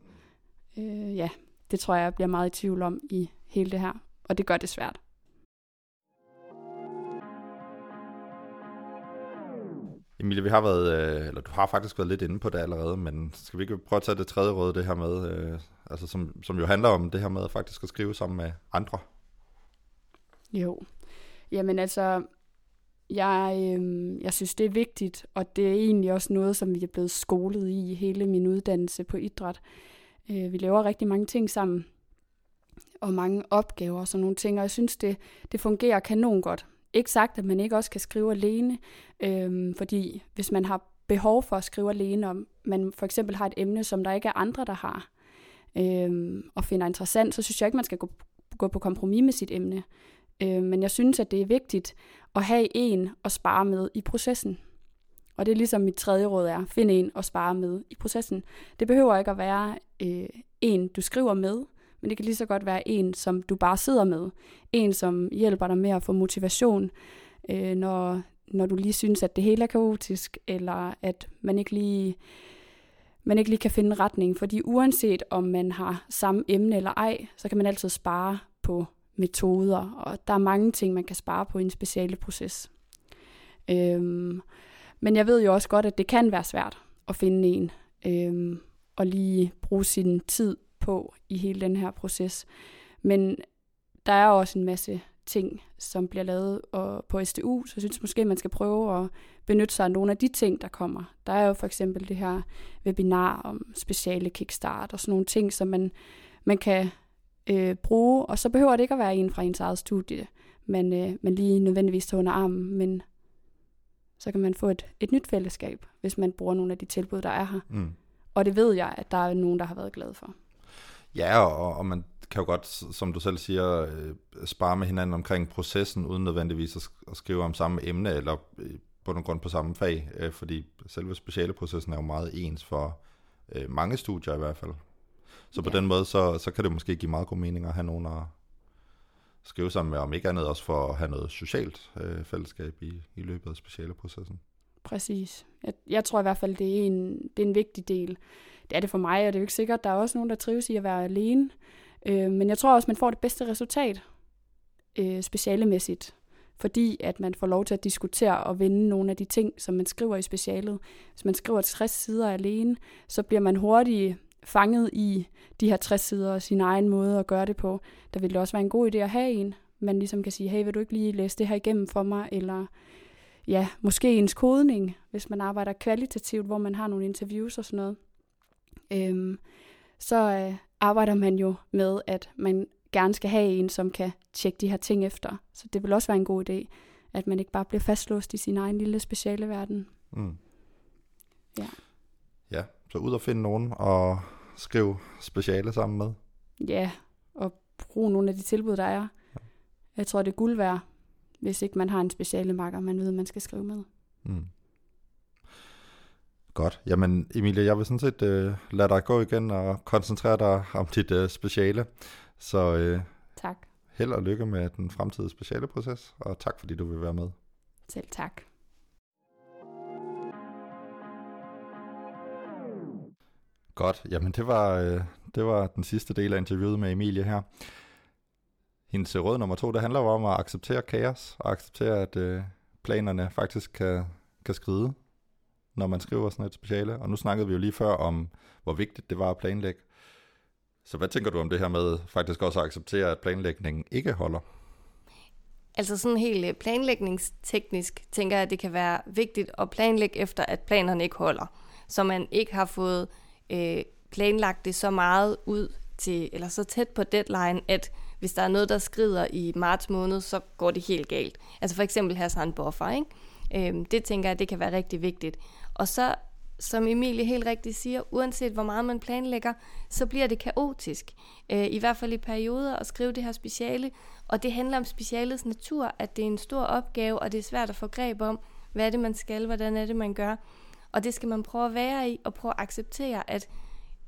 Øh, 0.77 1.15
ja, 1.15 1.29
det 1.71 1.79
tror 1.79 1.95
jeg, 1.95 2.03
jeg 2.03 2.15
bliver 2.15 2.27
meget 2.27 2.47
i 2.47 2.59
tvivl 2.59 2.81
om 2.81 2.99
i 3.09 3.29
hele 3.45 3.71
det 3.71 3.79
her, 3.79 3.93
og 4.23 4.37
det 4.37 4.45
gør 4.45 4.57
det 4.57 4.69
svært. 4.69 4.99
Emilie, 10.21 10.43
vi 10.43 10.49
har 10.49 10.61
været, 10.61 10.93
øh, 10.93 11.27
eller 11.27 11.41
du 11.41 11.51
har 11.51 11.65
faktisk 11.65 11.97
været 11.97 12.07
lidt 12.07 12.21
inde 12.21 12.39
på 12.39 12.49
det 12.49 12.59
allerede, 12.59 12.97
men 12.97 13.31
skal 13.33 13.57
vi 13.59 13.63
ikke 13.63 13.77
prøve 13.77 13.97
at 13.97 14.03
tage 14.03 14.17
det 14.17 14.27
tredje 14.27 14.51
råd, 14.51 14.73
det 14.73 14.85
her 14.85 14.95
med, 14.95 15.31
øh, 15.31 15.59
altså 15.89 16.07
som, 16.07 16.43
som 16.43 16.59
jo 16.59 16.65
handler 16.65 16.89
om 16.89 17.11
det 17.11 17.21
her 17.21 17.29
med 17.29 17.49
faktisk 17.49 17.83
at 17.83 17.89
skrive 17.89 18.15
sammen 18.15 18.37
med 18.37 18.51
andre? 18.73 18.97
Jo, 20.53 20.79
jamen 21.51 21.79
altså, 21.79 22.23
jeg, 23.09 23.57
øh, 23.79 24.21
jeg 24.21 24.33
synes, 24.33 24.55
det 24.55 24.65
er 24.65 24.69
vigtigt, 24.69 25.25
og 25.33 25.55
det 25.55 25.67
er 25.67 25.73
egentlig 25.73 26.13
også 26.13 26.33
noget, 26.33 26.55
som 26.55 26.75
vi 26.75 26.83
er 26.83 26.87
blevet 26.87 27.11
skolet 27.11 27.69
i 27.69 27.93
hele 27.93 28.25
min 28.25 28.47
uddannelse 28.47 29.03
på 29.03 29.17
idræt. 29.17 29.61
Øh, 30.29 30.51
vi 30.51 30.57
laver 30.57 30.83
rigtig 30.83 31.07
mange 31.07 31.25
ting 31.25 31.49
sammen, 31.49 31.85
og 33.01 33.13
mange 33.13 33.43
opgaver 33.49 33.99
og 33.99 34.07
sådan 34.07 34.21
nogle 34.21 34.35
ting, 34.35 34.57
og 34.57 34.61
jeg 34.61 34.71
synes, 34.71 34.97
det, 34.97 35.17
det 35.51 35.59
fungerer 35.59 35.99
kanon 35.99 36.41
godt. 36.41 36.65
Ikke 36.93 37.11
sagt, 37.11 37.37
at 37.37 37.45
man 37.45 37.59
ikke 37.59 37.75
også 37.75 37.89
kan 37.89 38.01
skrive 38.01 38.31
alene, 38.31 38.77
øhm, 39.19 39.75
fordi 39.77 40.23
hvis 40.35 40.51
man 40.51 40.65
har 40.65 40.91
behov 41.07 41.43
for 41.43 41.55
at 41.55 41.63
skrive 41.63 41.89
alene, 41.89 42.27
om 42.27 42.47
man 42.65 42.91
for 42.95 43.05
eksempel 43.05 43.35
har 43.35 43.45
et 43.45 43.53
emne, 43.57 43.83
som 43.83 44.03
der 44.03 44.11
ikke 44.11 44.27
er 44.27 44.37
andre, 44.37 44.65
der 44.65 44.73
har, 44.73 45.11
øhm, 45.77 46.43
og 46.55 46.65
finder 46.65 46.87
interessant, 46.87 47.35
så 47.35 47.41
synes 47.41 47.61
jeg 47.61 47.67
ikke, 47.67 47.77
man 47.77 47.85
skal 47.85 47.97
gå, 47.97 48.09
gå 48.57 48.67
på 48.67 48.79
kompromis 48.79 49.23
med 49.23 49.33
sit 49.33 49.51
emne. 49.51 49.83
Øhm, 50.43 50.63
men 50.63 50.81
jeg 50.81 50.91
synes, 50.91 51.19
at 51.19 51.31
det 51.31 51.41
er 51.41 51.45
vigtigt 51.45 51.95
at 52.35 52.43
have 52.43 52.67
en 52.77 53.09
at 53.25 53.31
spare 53.31 53.65
med 53.65 53.89
i 53.93 54.01
processen. 54.01 54.57
Og 55.37 55.45
det 55.45 55.51
er 55.51 55.55
ligesom 55.55 55.81
mit 55.81 55.95
tredje 55.95 56.25
råd 56.25 56.47
er, 56.47 56.65
find 56.65 56.91
en 56.91 57.11
at 57.15 57.25
spare 57.25 57.55
med 57.55 57.83
i 57.89 57.95
processen. 57.95 58.43
Det 58.79 58.87
behøver 58.87 59.17
ikke 59.17 59.31
at 59.31 59.37
være 59.37 59.77
øh, 60.01 60.29
en, 60.61 60.87
du 60.87 61.01
skriver 61.01 61.33
med, 61.33 61.65
men 62.01 62.09
det 62.09 62.17
kan 62.17 62.25
lige 62.25 62.35
så 62.35 62.45
godt 62.45 62.65
være 62.65 62.87
en, 62.87 63.13
som 63.13 63.43
du 63.43 63.55
bare 63.55 63.77
sidder 63.77 64.03
med. 64.03 64.29
En, 64.71 64.93
som 64.93 65.29
hjælper 65.31 65.67
dig 65.67 65.77
med 65.77 65.89
at 65.89 66.03
få 66.03 66.11
motivation, 66.11 66.91
øh, 67.49 67.75
når, 67.75 68.21
når 68.47 68.65
du 68.65 68.75
lige 68.75 68.93
synes, 68.93 69.23
at 69.23 69.35
det 69.35 69.43
hele 69.43 69.63
er 69.63 69.67
kaotisk, 69.67 70.37
eller 70.47 70.93
at 71.01 71.27
man 71.41 71.59
ikke 71.59 71.71
lige 71.71 72.15
man 73.23 73.37
ikke 73.37 73.49
lige 73.49 73.59
kan 73.59 73.71
finde 73.71 73.95
retning. 73.95 74.37
Fordi 74.37 74.61
uanset 74.65 75.23
om 75.29 75.43
man 75.43 75.71
har 75.71 76.05
samme 76.09 76.43
emne 76.47 76.77
eller 76.77 76.93
ej, 76.97 77.27
så 77.37 77.49
kan 77.49 77.57
man 77.57 77.67
altid 77.67 77.89
spare 77.89 78.39
på 78.61 78.85
metoder, 79.15 80.03
og 80.05 80.27
der 80.27 80.33
er 80.33 80.37
mange 80.37 80.71
ting, 80.71 80.93
man 80.93 81.03
kan 81.03 81.15
spare 81.15 81.45
på 81.45 81.59
i 81.59 81.61
en 81.61 81.69
speciale 81.69 82.15
proces. 82.15 82.71
Øhm, 83.69 84.41
men 84.99 85.15
jeg 85.15 85.27
ved 85.27 85.43
jo 85.43 85.53
også 85.53 85.69
godt, 85.69 85.85
at 85.85 85.97
det 85.97 86.07
kan 86.07 86.31
være 86.31 86.43
svært 86.43 86.77
at 87.07 87.15
finde 87.15 87.47
en, 87.47 87.71
øhm, 88.05 88.59
og 88.95 89.05
lige 89.05 89.53
bruge 89.61 89.85
sin 89.85 90.19
tid 90.19 90.57
på 90.81 91.13
i 91.29 91.37
hele 91.37 91.61
den 91.61 91.75
her 91.75 91.91
proces. 91.91 92.45
Men 93.01 93.37
der 94.05 94.13
er 94.13 94.27
også 94.27 94.59
en 94.59 94.65
masse 94.65 95.01
ting, 95.25 95.61
som 95.77 96.07
bliver 96.07 96.23
lavet 96.23 96.61
på 97.09 97.25
SDU, 97.25 97.63
så 97.65 97.73
jeg 97.75 97.81
synes 97.81 98.01
måske, 98.01 98.25
man 98.25 98.37
skal 98.37 98.49
prøve 98.49 99.03
at 99.03 99.09
benytte 99.45 99.75
sig 99.75 99.83
af 99.83 99.91
nogle 99.91 100.11
af 100.11 100.17
de 100.17 100.27
ting, 100.27 100.61
der 100.61 100.67
kommer. 100.67 101.03
Der 101.27 101.33
er 101.33 101.47
jo 101.47 101.53
for 101.53 101.65
eksempel 101.65 102.07
det 102.07 102.15
her 102.17 102.41
webinar 102.85 103.41
om 103.41 103.71
speciale 103.75 104.29
kickstart 104.29 104.93
og 104.93 104.99
sådan 104.99 105.11
nogle 105.11 105.25
ting, 105.25 105.53
som 105.53 105.67
man, 105.67 105.91
man 106.45 106.57
kan 106.57 106.89
øh, 107.49 107.75
bruge, 107.75 108.25
og 108.25 108.39
så 108.39 108.49
behøver 108.49 108.75
det 108.75 108.81
ikke 108.83 108.93
at 108.93 108.99
være 108.99 109.15
en 109.15 109.29
fra 109.29 109.43
ens 109.43 109.59
eget 109.59 109.77
studie, 109.77 110.27
man, 110.65 110.93
øh, 110.93 111.13
man 111.21 111.35
lige 111.35 111.59
nødvendigvis 111.59 112.05
tager 112.05 112.19
under 112.19 112.31
armen, 112.31 112.73
men 112.73 113.01
Så 114.17 114.31
kan 114.31 114.41
man 114.41 114.53
få 114.53 114.69
et, 114.69 114.85
et 114.99 115.11
nyt 115.11 115.27
fællesskab, 115.27 115.85
hvis 116.01 116.17
man 116.17 116.31
bruger 116.31 116.53
nogle 116.53 116.71
af 116.71 116.77
de 116.77 116.85
tilbud, 116.85 117.21
der 117.21 117.29
er 117.29 117.45
her. 117.45 117.59
Mm. 117.69 117.93
Og 118.33 118.45
det 118.45 118.55
ved 118.55 118.73
jeg, 118.73 118.93
at 118.97 119.11
der 119.11 119.17
er 119.17 119.33
nogen, 119.33 119.59
der 119.59 119.65
har 119.65 119.75
været 119.75 119.93
glade 119.93 120.13
for. 120.13 120.35
Ja, 121.15 121.37
og, 121.39 121.75
og 121.77 121.85
man 121.85 122.05
kan 122.31 122.39
jo 122.41 122.45
godt, 122.45 122.65
som 122.95 123.13
du 123.13 123.19
selv 123.19 123.37
siger, 123.37 123.81
øh, 123.81 124.15
spare 124.45 124.77
med 124.77 124.87
hinanden 124.87 125.13
omkring 125.13 125.49
processen, 125.49 126.05
uden 126.05 126.23
nødvendigvis 126.23 126.75
at, 126.75 126.81
sk- 126.81 127.11
at 127.11 127.17
skrive 127.17 127.43
om 127.43 127.53
samme 127.53 127.85
emne, 127.87 128.13
eller 128.13 128.35
øh, 128.57 128.79
på 129.03 129.11
nogen 129.11 129.23
grund 129.23 129.39
på 129.39 129.49
samme 129.49 129.75
fag, 129.75 130.09
øh, 130.17 130.31
fordi 130.31 130.65
selve 130.87 131.15
specialeprocessen 131.15 131.93
er 131.93 131.97
jo 131.97 132.01
meget 132.01 132.31
ens 132.45 132.63
for 132.65 132.99
mange 133.69 133.97
studier 133.97 134.33
i 134.35 134.37
hvert 134.37 134.57
fald. 134.57 134.71
Så 135.49 135.61
på 135.61 135.69
Ja. 135.73 135.77
den 135.77 135.87
måde, 135.87 136.05
så, 136.05 136.37
så 136.37 136.51
kan 136.51 136.63
det 136.63 136.71
måske 136.71 136.95
give 136.95 137.11
meget 137.11 137.27
god 137.27 137.37
mening 137.37 137.65
at 137.65 137.73
have 137.73 137.83
nogen 137.83 138.05
at 138.05 138.23
skrive 139.43 139.71
sammen 139.71 139.89
med, 139.91 139.99
om 139.99 140.13
ikke 140.13 140.29
andet 140.29 140.47
også 140.47 140.63
for 140.63 140.87
at 140.87 140.97
have 140.97 141.11
noget 141.11 141.31
socialt 141.31 141.91
øh, 141.97 142.23
fællesskab 142.23 142.73
i, 142.81 142.93
i 143.15 143.21
løbet 143.21 143.49
af 143.49 143.55
specialeprocessen. 143.55 144.39
Præcis. 144.83 145.45
Jeg, 145.63 145.73
jeg 145.87 146.05
tror 146.05 146.19
i 146.19 146.21
hvert 146.21 146.37
fald, 146.37 146.55
det 146.55 146.79
er, 146.79 146.83
en, 146.83 147.29
det 147.37 147.43
er 147.43 147.47
en 147.47 147.55
vigtig 147.55 147.87
del. 147.87 148.17
Det 148.69 148.75
er 148.75 148.79
det 148.79 148.89
for 148.89 148.97
mig, 148.97 149.27
og 149.27 149.33
det 149.33 149.35
er 149.35 149.41
jo 149.41 149.43
ikke 149.43 149.53
sikkert. 149.53 149.83
Der 149.83 149.89
er 149.89 149.93
også 149.93 150.17
nogen, 150.17 150.29
der 150.29 150.35
trives 150.35 150.69
i 150.69 150.75
at 150.75 150.83
være 150.83 151.03
alene. 151.03 151.49
Øh, 152.05 152.31
men 152.31 152.49
jeg 152.49 152.57
tror 152.57 152.75
også, 152.75 152.85
man 152.87 152.95
får 152.95 153.09
det 153.09 153.19
bedste 153.19 153.47
resultat 153.47 154.01
øh, 154.99 155.21
specialemæssigt. 155.21 156.15
Fordi 156.61 156.97
at 156.99 157.19
man 157.19 157.33
får 157.33 157.47
lov 157.47 157.65
til 157.65 157.73
at 157.73 157.83
diskutere 157.83 158.43
og 158.43 158.59
vende 158.59 158.89
nogle 158.89 159.11
af 159.11 159.17
de 159.17 159.25
ting, 159.25 159.53
som 159.57 159.73
man 159.75 159.85
skriver 159.85 160.15
i 160.15 160.21
specialet. 160.21 160.79
Hvis 161.13 161.25
man 161.25 161.33
skriver 161.33 161.61
60 161.61 161.91
sider 161.91 162.29
alene, 162.29 162.75
så 163.07 163.23
bliver 163.23 163.41
man 163.41 163.55
hurtigt 163.55 164.17
fanget 164.43 164.89
i 164.93 165.27
de 165.59 165.69
her 165.69 165.77
60 165.77 166.01
sider 166.01 166.33
og 166.33 166.41
sin 166.41 166.61
egen 166.61 166.89
måde 166.89 167.19
at 167.19 167.27
gøre 167.27 167.45
det 167.45 167.55
på. 167.55 167.81
Der 168.13 168.19
vil 168.19 168.29
det 168.29 168.37
også 168.37 168.51
være 168.51 168.61
en 168.61 168.69
god 168.69 168.95
idé 168.95 168.97
at 168.97 169.09
have 169.09 169.31
en. 169.31 169.53
Man 169.79 169.99
ligesom 169.99 170.23
kan 170.23 170.31
sige, 170.31 170.49
hey, 170.49 170.63
vil 170.63 170.73
du 170.73 170.79
ikke 170.79 170.93
lige 170.93 171.11
læse 171.11 171.37
det 171.37 171.47
her 171.47 171.55
igennem 171.55 171.87
for 171.87 172.03
mig? 172.03 172.29
Eller 172.31 172.65
ja, 173.47 173.67
måske 173.81 174.17
ens 174.17 174.33
kodning, 174.33 174.97
hvis 175.11 175.29
man 175.29 175.41
arbejder 175.41 175.73
kvalitativt, 175.73 176.45
hvor 176.45 176.57
man 176.57 176.75
har 176.75 176.87
nogle 176.87 177.05
interviews 177.05 177.57
og 177.57 177.65
sådan 177.65 177.77
noget. 177.77 177.95
Øhm, 178.91 179.39
så 179.99 180.15
øh, 180.15 180.55
arbejder 180.79 181.13
man 181.13 181.35
jo 181.35 181.53
med, 181.71 182.01
at 182.07 182.29
man 182.35 182.67
gerne 182.91 183.13
skal 183.13 183.29
have 183.29 183.47
en, 183.47 183.69
som 183.69 183.91
kan 183.91 184.11
tjekke 184.33 184.57
de 184.61 184.69
her 184.69 184.77
ting 184.77 185.05
efter. 185.05 185.37
Så 185.53 185.67
det 185.73 185.83
vil 185.83 185.93
også 185.93 186.07
være 186.07 186.17
en 186.17 186.25
god 186.25 186.49
idé, 186.49 186.65
at 187.13 187.27
man 187.27 187.39
ikke 187.39 187.51
bare 187.51 187.65
bliver 187.65 187.81
fastlåst 187.81 188.33
i 188.33 188.37
sin 188.37 188.57
egen 188.57 188.77
lille 188.77 188.99
speciale 188.99 189.49
verden. 189.49 189.87
Mm. 190.11 190.37
Ja. 191.59 191.67
Ja, 192.51 192.63
så 192.91 192.97
ud 192.97 193.13
og 193.13 193.21
finde 193.21 193.41
nogen 193.41 193.73
og 193.77 194.19
skrive 194.55 194.97
speciale 195.21 195.73
sammen 195.73 195.97
med. 195.97 196.11
Ja, 196.67 196.91
og 197.33 197.53
bruge 197.77 198.11
nogle 198.11 198.29
af 198.29 198.35
de 198.35 198.41
tilbud, 198.41 198.75
der 198.75 198.83
er. 198.83 199.07
Jeg 199.97 200.07
tror, 200.07 200.21
det 200.21 200.31
er 200.31 200.35
guld 200.35 200.55
værd, 200.55 200.79
hvis 201.41 201.61
ikke 201.61 201.77
man 201.77 201.89
har 201.89 202.01
en 202.01 202.09
speciale 202.09 202.53
makker, 202.53 202.79
man 202.79 202.99
ved, 202.99 203.11
man 203.11 203.25
skal 203.25 203.41
skrive 203.41 203.63
med. 203.63 203.83
Mm. 204.23 204.45
Godt. 206.53 206.81
Jamen, 206.85 207.27
Emilie, 207.35 207.65
jeg 207.65 207.77
vil 207.77 207.85
sådan 207.85 207.99
set 207.99 208.21
øh, 208.21 208.53
lade 208.71 208.89
dig 208.89 209.03
gå 209.03 209.21
igen 209.21 209.51
og 209.51 209.85
koncentrere 209.85 210.37
dig 210.37 210.65
om 210.73 210.85
dit 210.85 211.11
øh, 211.11 211.29
speciale. 211.29 211.85
Så 212.39 212.75
øh, 212.75 213.01
Tak. 213.35 213.57
held 213.93 214.11
og 214.11 214.23
lykke 214.23 214.45
med 214.45 214.69
den 214.77 214.89
fremtidige 214.89 215.29
specialeproces, 215.29 216.15
og 216.19 216.39
tak 216.39 216.59
fordi 216.59 216.75
du 216.75 216.85
vil 216.85 217.01
være 217.01 217.13
med. 217.13 217.29
Selv 217.89 218.07
tak. 218.11 218.41
Godt. 223.75 224.03
Jamen, 224.09 224.31
det 224.31 224.47
var, 224.47 224.79
øh, 224.79 225.01
det 225.35 225.45
var 225.45 225.67
den 225.67 225.83
sidste 225.83 226.13
del 226.13 226.33
af 226.33 226.37
interviewet 226.37 226.79
med 226.79 226.91
Emilie 226.91 227.23
her. 227.23 227.41
Hendes 228.91 229.15
øh, 229.15 229.23
råd 229.23 229.37
nummer 229.37 229.55
to, 229.55 229.71
det 229.71 229.81
handler 229.81 229.99
jo 229.99 230.07
om 230.07 230.25
at 230.25 230.39
acceptere 230.39 230.81
kaos, 230.81 231.35
og 231.39 231.51
acceptere, 231.51 232.01
at 232.01 232.15
øh, 232.15 232.41
planerne 232.83 233.29
faktisk 233.31 233.71
kan, 233.73 234.05
kan 234.45 234.55
skride, 234.55 234.93
når 235.75 235.87
man 235.87 235.99
skriver 235.99 236.29
sådan 236.29 236.45
et 236.45 236.53
speciale. 236.53 236.99
Og 236.99 237.09
nu 237.09 237.15
snakkede 237.15 237.47
vi 237.47 237.53
jo 237.53 237.59
lige 237.59 237.71
før 237.71 237.93
om, 237.93 238.29
hvor 238.63 238.73
vigtigt 238.73 239.09
det 239.09 239.19
var 239.19 239.29
at 239.29 239.37
planlægge. 239.37 239.81
Så 240.85 240.97
hvad 240.97 241.07
tænker 241.07 241.31
du 241.31 241.39
om 241.39 241.49
det 241.49 241.59
her 241.59 241.67
med 241.67 241.97
faktisk 242.07 242.41
også 242.41 242.59
at 242.59 242.65
acceptere, 242.65 243.11
at 243.11 243.19
planlægningen 243.19 243.85
ikke 243.91 244.13
holder? 244.13 244.39
Altså 245.77 245.97
sådan 245.97 246.17
helt 246.17 246.45
øh, 246.45 246.53
planlægningsteknisk 246.53 248.03
tænker 248.11 248.35
jeg, 248.35 248.43
at 248.43 248.49
det 248.49 248.59
kan 248.59 248.73
være 248.73 249.01
vigtigt 249.05 249.51
at 249.57 249.69
planlægge 249.69 250.17
efter, 250.17 250.45
at 250.45 250.59
planerne 250.59 251.03
ikke 251.03 251.15
holder. 251.15 251.45
Så 251.87 252.03
man 252.03 252.27
ikke 252.31 252.53
har 252.53 252.65
fået 252.65 253.07
øh, 253.49 253.81
planlagt 254.11 254.65
det 254.65 254.75
så 254.75 254.89
meget 254.89 255.37
ud 255.45 255.73
til, 256.01 256.29
eller 256.33 256.47
så 256.47 256.63
tæt 256.63 256.87
på 256.89 257.03
deadline, 257.03 257.61
at 257.67 257.91
hvis 258.19 258.33
der 258.33 258.41
er 258.41 258.47
noget, 258.47 258.69
der 258.69 258.77
skrider 258.77 259.27
i 259.33 259.53
marts 259.55 259.89
måned, 259.89 260.21
så 260.21 260.39
går 260.57 260.71
det 260.71 260.87
helt 260.87 261.07
galt. 261.07 261.37
Altså 261.61 261.75
for 261.75 261.83
eksempel 261.83 262.17
have 262.17 262.29
sådan 262.29 262.47
en 262.47 262.53
buffer, 262.53 262.89
ikke? 262.89 263.67
Øhm, 263.69 263.85
det 263.85 264.03
tænker 264.03 264.29
jeg, 264.29 264.39
det 264.39 264.47
kan 264.47 264.59
være 264.59 264.71
rigtig 264.71 265.01
vigtigt. 265.01 265.37
Og 265.73 265.87
så, 265.87 266.15
som 266.59 266.87
Emilie 266.87 267.25
helt 267.25 267.45
rigtigt 267.45 267.75
siger, 267.75 268.01
uanset 268.11 268.51
hvor 268.51 268.63
meget 268.63 268.85
man 268.85 268.99
planlægger, 268.99 269.53
så 269.89 270.05
bliver 270.05 270.27
det 270.27 270.39
kaotisk. 270.39 271.11
Øh, 271.51 271.65
I 271.65 271.77
hvert 271.77 271.97
fald 271.97 272.13
i 272.13 272.17
perioder 272.17 272.75
at 272.75 272.85
skrive 272.85 273.11
det 273.11 273.23
her 273.23 273.31
speciale. 273.31 273.91
Og 274.27 274.43
det 274.43 274.51
handler 274.51 274.77
om 274.77 274.85
specialets 274.85 275.45
natur, 275.45 275.95
at 275.99 276.15
det 276.15 276.21
er 276.21 276.27
en 276.27 276.37
stor 276.37 276.61
opgave, 276.61 277.19
og 277.19 277.31
det 277.31 277.37
er 277.37 277.43
svært 277.43 277.69
at 277.69 277.75
få 277.75 277.87
greb 277.87 278.21
om, 278.21 278.39
hvad 278.73 278.85
er 278.85 278.89
det, 278.89 278.99
man 278.99 279.13
skal, 279.13 279.45
hvordan 279.45 279.77
er 279.77 279.85
det, 279.85 279.95
man 279.95 280.13
gør. 280.13 280.35
Og 280.91 281.03
det 281.03 281.13
skal 281.13 281.29
man 281.29 281.43
prøve 281.43 281.65
at 281.65 281.73
være 281.73 282.09
i, 282.09 282.19
og 282.23 282.33
prøve 282.33 282.53
at 282.57 282.63
acceptere, 282.63 283.29
at 283.29 283.47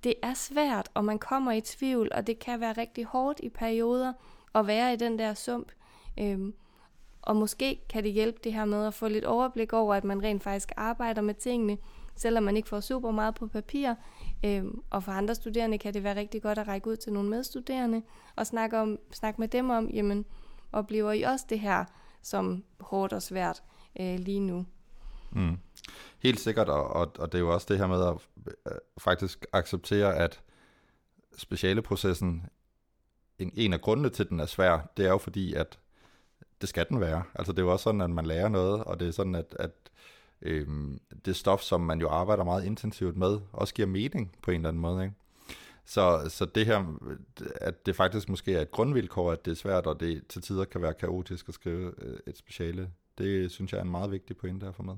det 0.04 0.14
er 0.24 0.34
svært, 0.34 0.90
og 0.94 1.06
man 1.06 1.20
kommer 1.20 1.52
i 1.52 1.62
tvivl, 1.62 2.10
og 2.16 2.28
det 2.28 2.40
kan 2.40 2.60
være 2.60 2.74
rigtig 2.74 3.06
hårdt 3.06 3.40
i 3.44 3.50
perioder 3.50 4.14
at 4.56 4.68
være 4.68 4.94
i 4.94 4.96
den 4.96 5.20
der 5.20 5.34
sump. 5.34 5.72
Øhm, 6.20 6.54
og 7.22 7.36
måske 7.36 7.82
kan 7.90 8.04
det 8.04 8.12
hjælpe 8.12 8.40
det 8.44 8.54
her 8.54 8.66
med 8.66 8.88
at 8.88 8.94
få 8.94 9.08
lidt 9.08 9.26
overblik 9.26 9.74
over, 9.74 9.96
at 9.96 10.04
man 10.04 10.24
rent 10.24 10.44
faktisk 10.44 10.72
arbejder 10.78 11.22
med 11.22 11.34
tingene, 11.34 11.78
selvom 12.16 12.44
man 12.44 12.58
ikke 12.58 12.70
får 12.70 12.80
super 12.80 13.12
meget 13.12 13.36
på 13.36 13.48
papir. 13.48 13.94
Øhm, 14.46 14.82
og 14.90 15.04
for 15.04 15.12
andre 15.12 15.36
studerende 15.36 15.78
kan 15.78 15.94
det 15.94 16.04
være 16.04 16.16
rigtig 16.16 16.42
godt 16.42 16.58
at 16.58 16.68
række 16.68 16.90
ud 16.90 16.96
til 16.96 17.14
nogle 17.14 17.30
medstuderende 17.30 18.02
og 18.36 18.48
snakke, 18.48 18.80
om, 18.80 19.00
snakke 19.12 19.42
med 19.42 19.48
dem 19.48 19.70
om, 19.70 19.90
jamen, 19.90 20.26
oplever 20.72 21.12
I 21.12 21.22
også 21.22 21.46
det 21.50 21.60
her 21.60 21.86
som 22.22 22.64
hårdt 22.80 23.14
og 23.14 23.22
svært 23.22 23.64
øh, 24.00 24.20
lige 24.20 24.40
nu? 24.40 24.66
Mm. 25.32 25.58
Helt 26.20 26.40
sikkert, 26.40 26.70
og, 26.70 26.88
og, 26.88 27.12
og 27.20 27.32
det 27.32 27.38
er 27.38 27.40
jo 27.40 27.54
også 27.54 27.68
det 27.70 27.78
her 27.78 27.88
med 27.88 28.08
at 28.08 28.16
øh, 28.72 28.78
faktisk 28.98 29.46
acceptere, 29.54 30.16
at 30.16 30.42
specialeprocessen, 31.38 32.46
en, 33.40 33.52
en 33.56 33.74
af 33.74 33.82
grundene 33.82 34.10
til, 34.10 34.24
at 34.24 34.30
den 34.30 34.40
er 34.40 34.46
svær, 34.46 34.92
det 34.98 35.06
er 35.06 35.10
jo 35.10 35.18
fordi, 35.18 35.54
at 35.54 35.80
det 36.62 36.70
skal 36.70 36.86
den 36.90 37.00
være. 37.00 37.24
Altså 37.36 37.54
det 37.54 37.60
er 37.60 37.64
jo 37.64 37.72
også 37.72 37.84
sådan, 37.84 38.02
at 38.02 38.10
man 38.10 38.26
lærer 38.26 38.50
noget, 38.50 38.84
og 38.84 39.00
det 39.00 39.08
er 39.08 39.12
sådan, 39.12 39.36
at, 39.36 39.56
at 39.60 39.72
øhm, 40.42 41.00
det 41.26 41.36
stof, 41.36 41.62
som 41.62 41.82
man 41.82 42.00
jo 42.00 42.10
arbejder 42.10 42.44
meget 42.44 42.66
intensivt 42.66 43.18
med, 43.18 43.40
også 43.52 43.74
giver 43.74 43.88
mening 43.88 44.36
på 44.42 44.52
en 44.52 44.56
eller 44.56 44.70
anden 44.70 44.82
måde. 44.82 45.04
Ikke? 45.04 45.16
Så, 45.86 46.26
så 46.30 46.46
det 46.46 46.66
her, 46.66 46.98
at 47.62 47.86
det 47.86 47.96
faktisk 47.96 48.30
måske 48.30 48.54
er 48.54 48.62
et 48.62 48.72
grundvilkår, 48.72 49.32
at 49.32 49.46
det 49.46 49.52
er 49.52 49.56
svært, 49.56 49.88
og 49.88 50.00
det 50.00 50.28
til 50.28 50.42
tider 50.42 50.66
kan 50.66 50.82
være 50.82 50.94
kaotisk 50.94 51.48
at 51.50 51.54
skrive 51.54 51.94
øh, 51.98 52.18
et 52.28 52.38
speciale, 52.38 52.90
det 53.18 53.52
synes 53.52 53.72
jeg 53.72 53.78
er 53.78 53.84
en 53.84 53.92
meget 53.92 54.12
vigtig 54.12 54.38
pointe 54.38 54.68
at 54.68 54.76
få 54.76 54.84
med. 54.84 54.96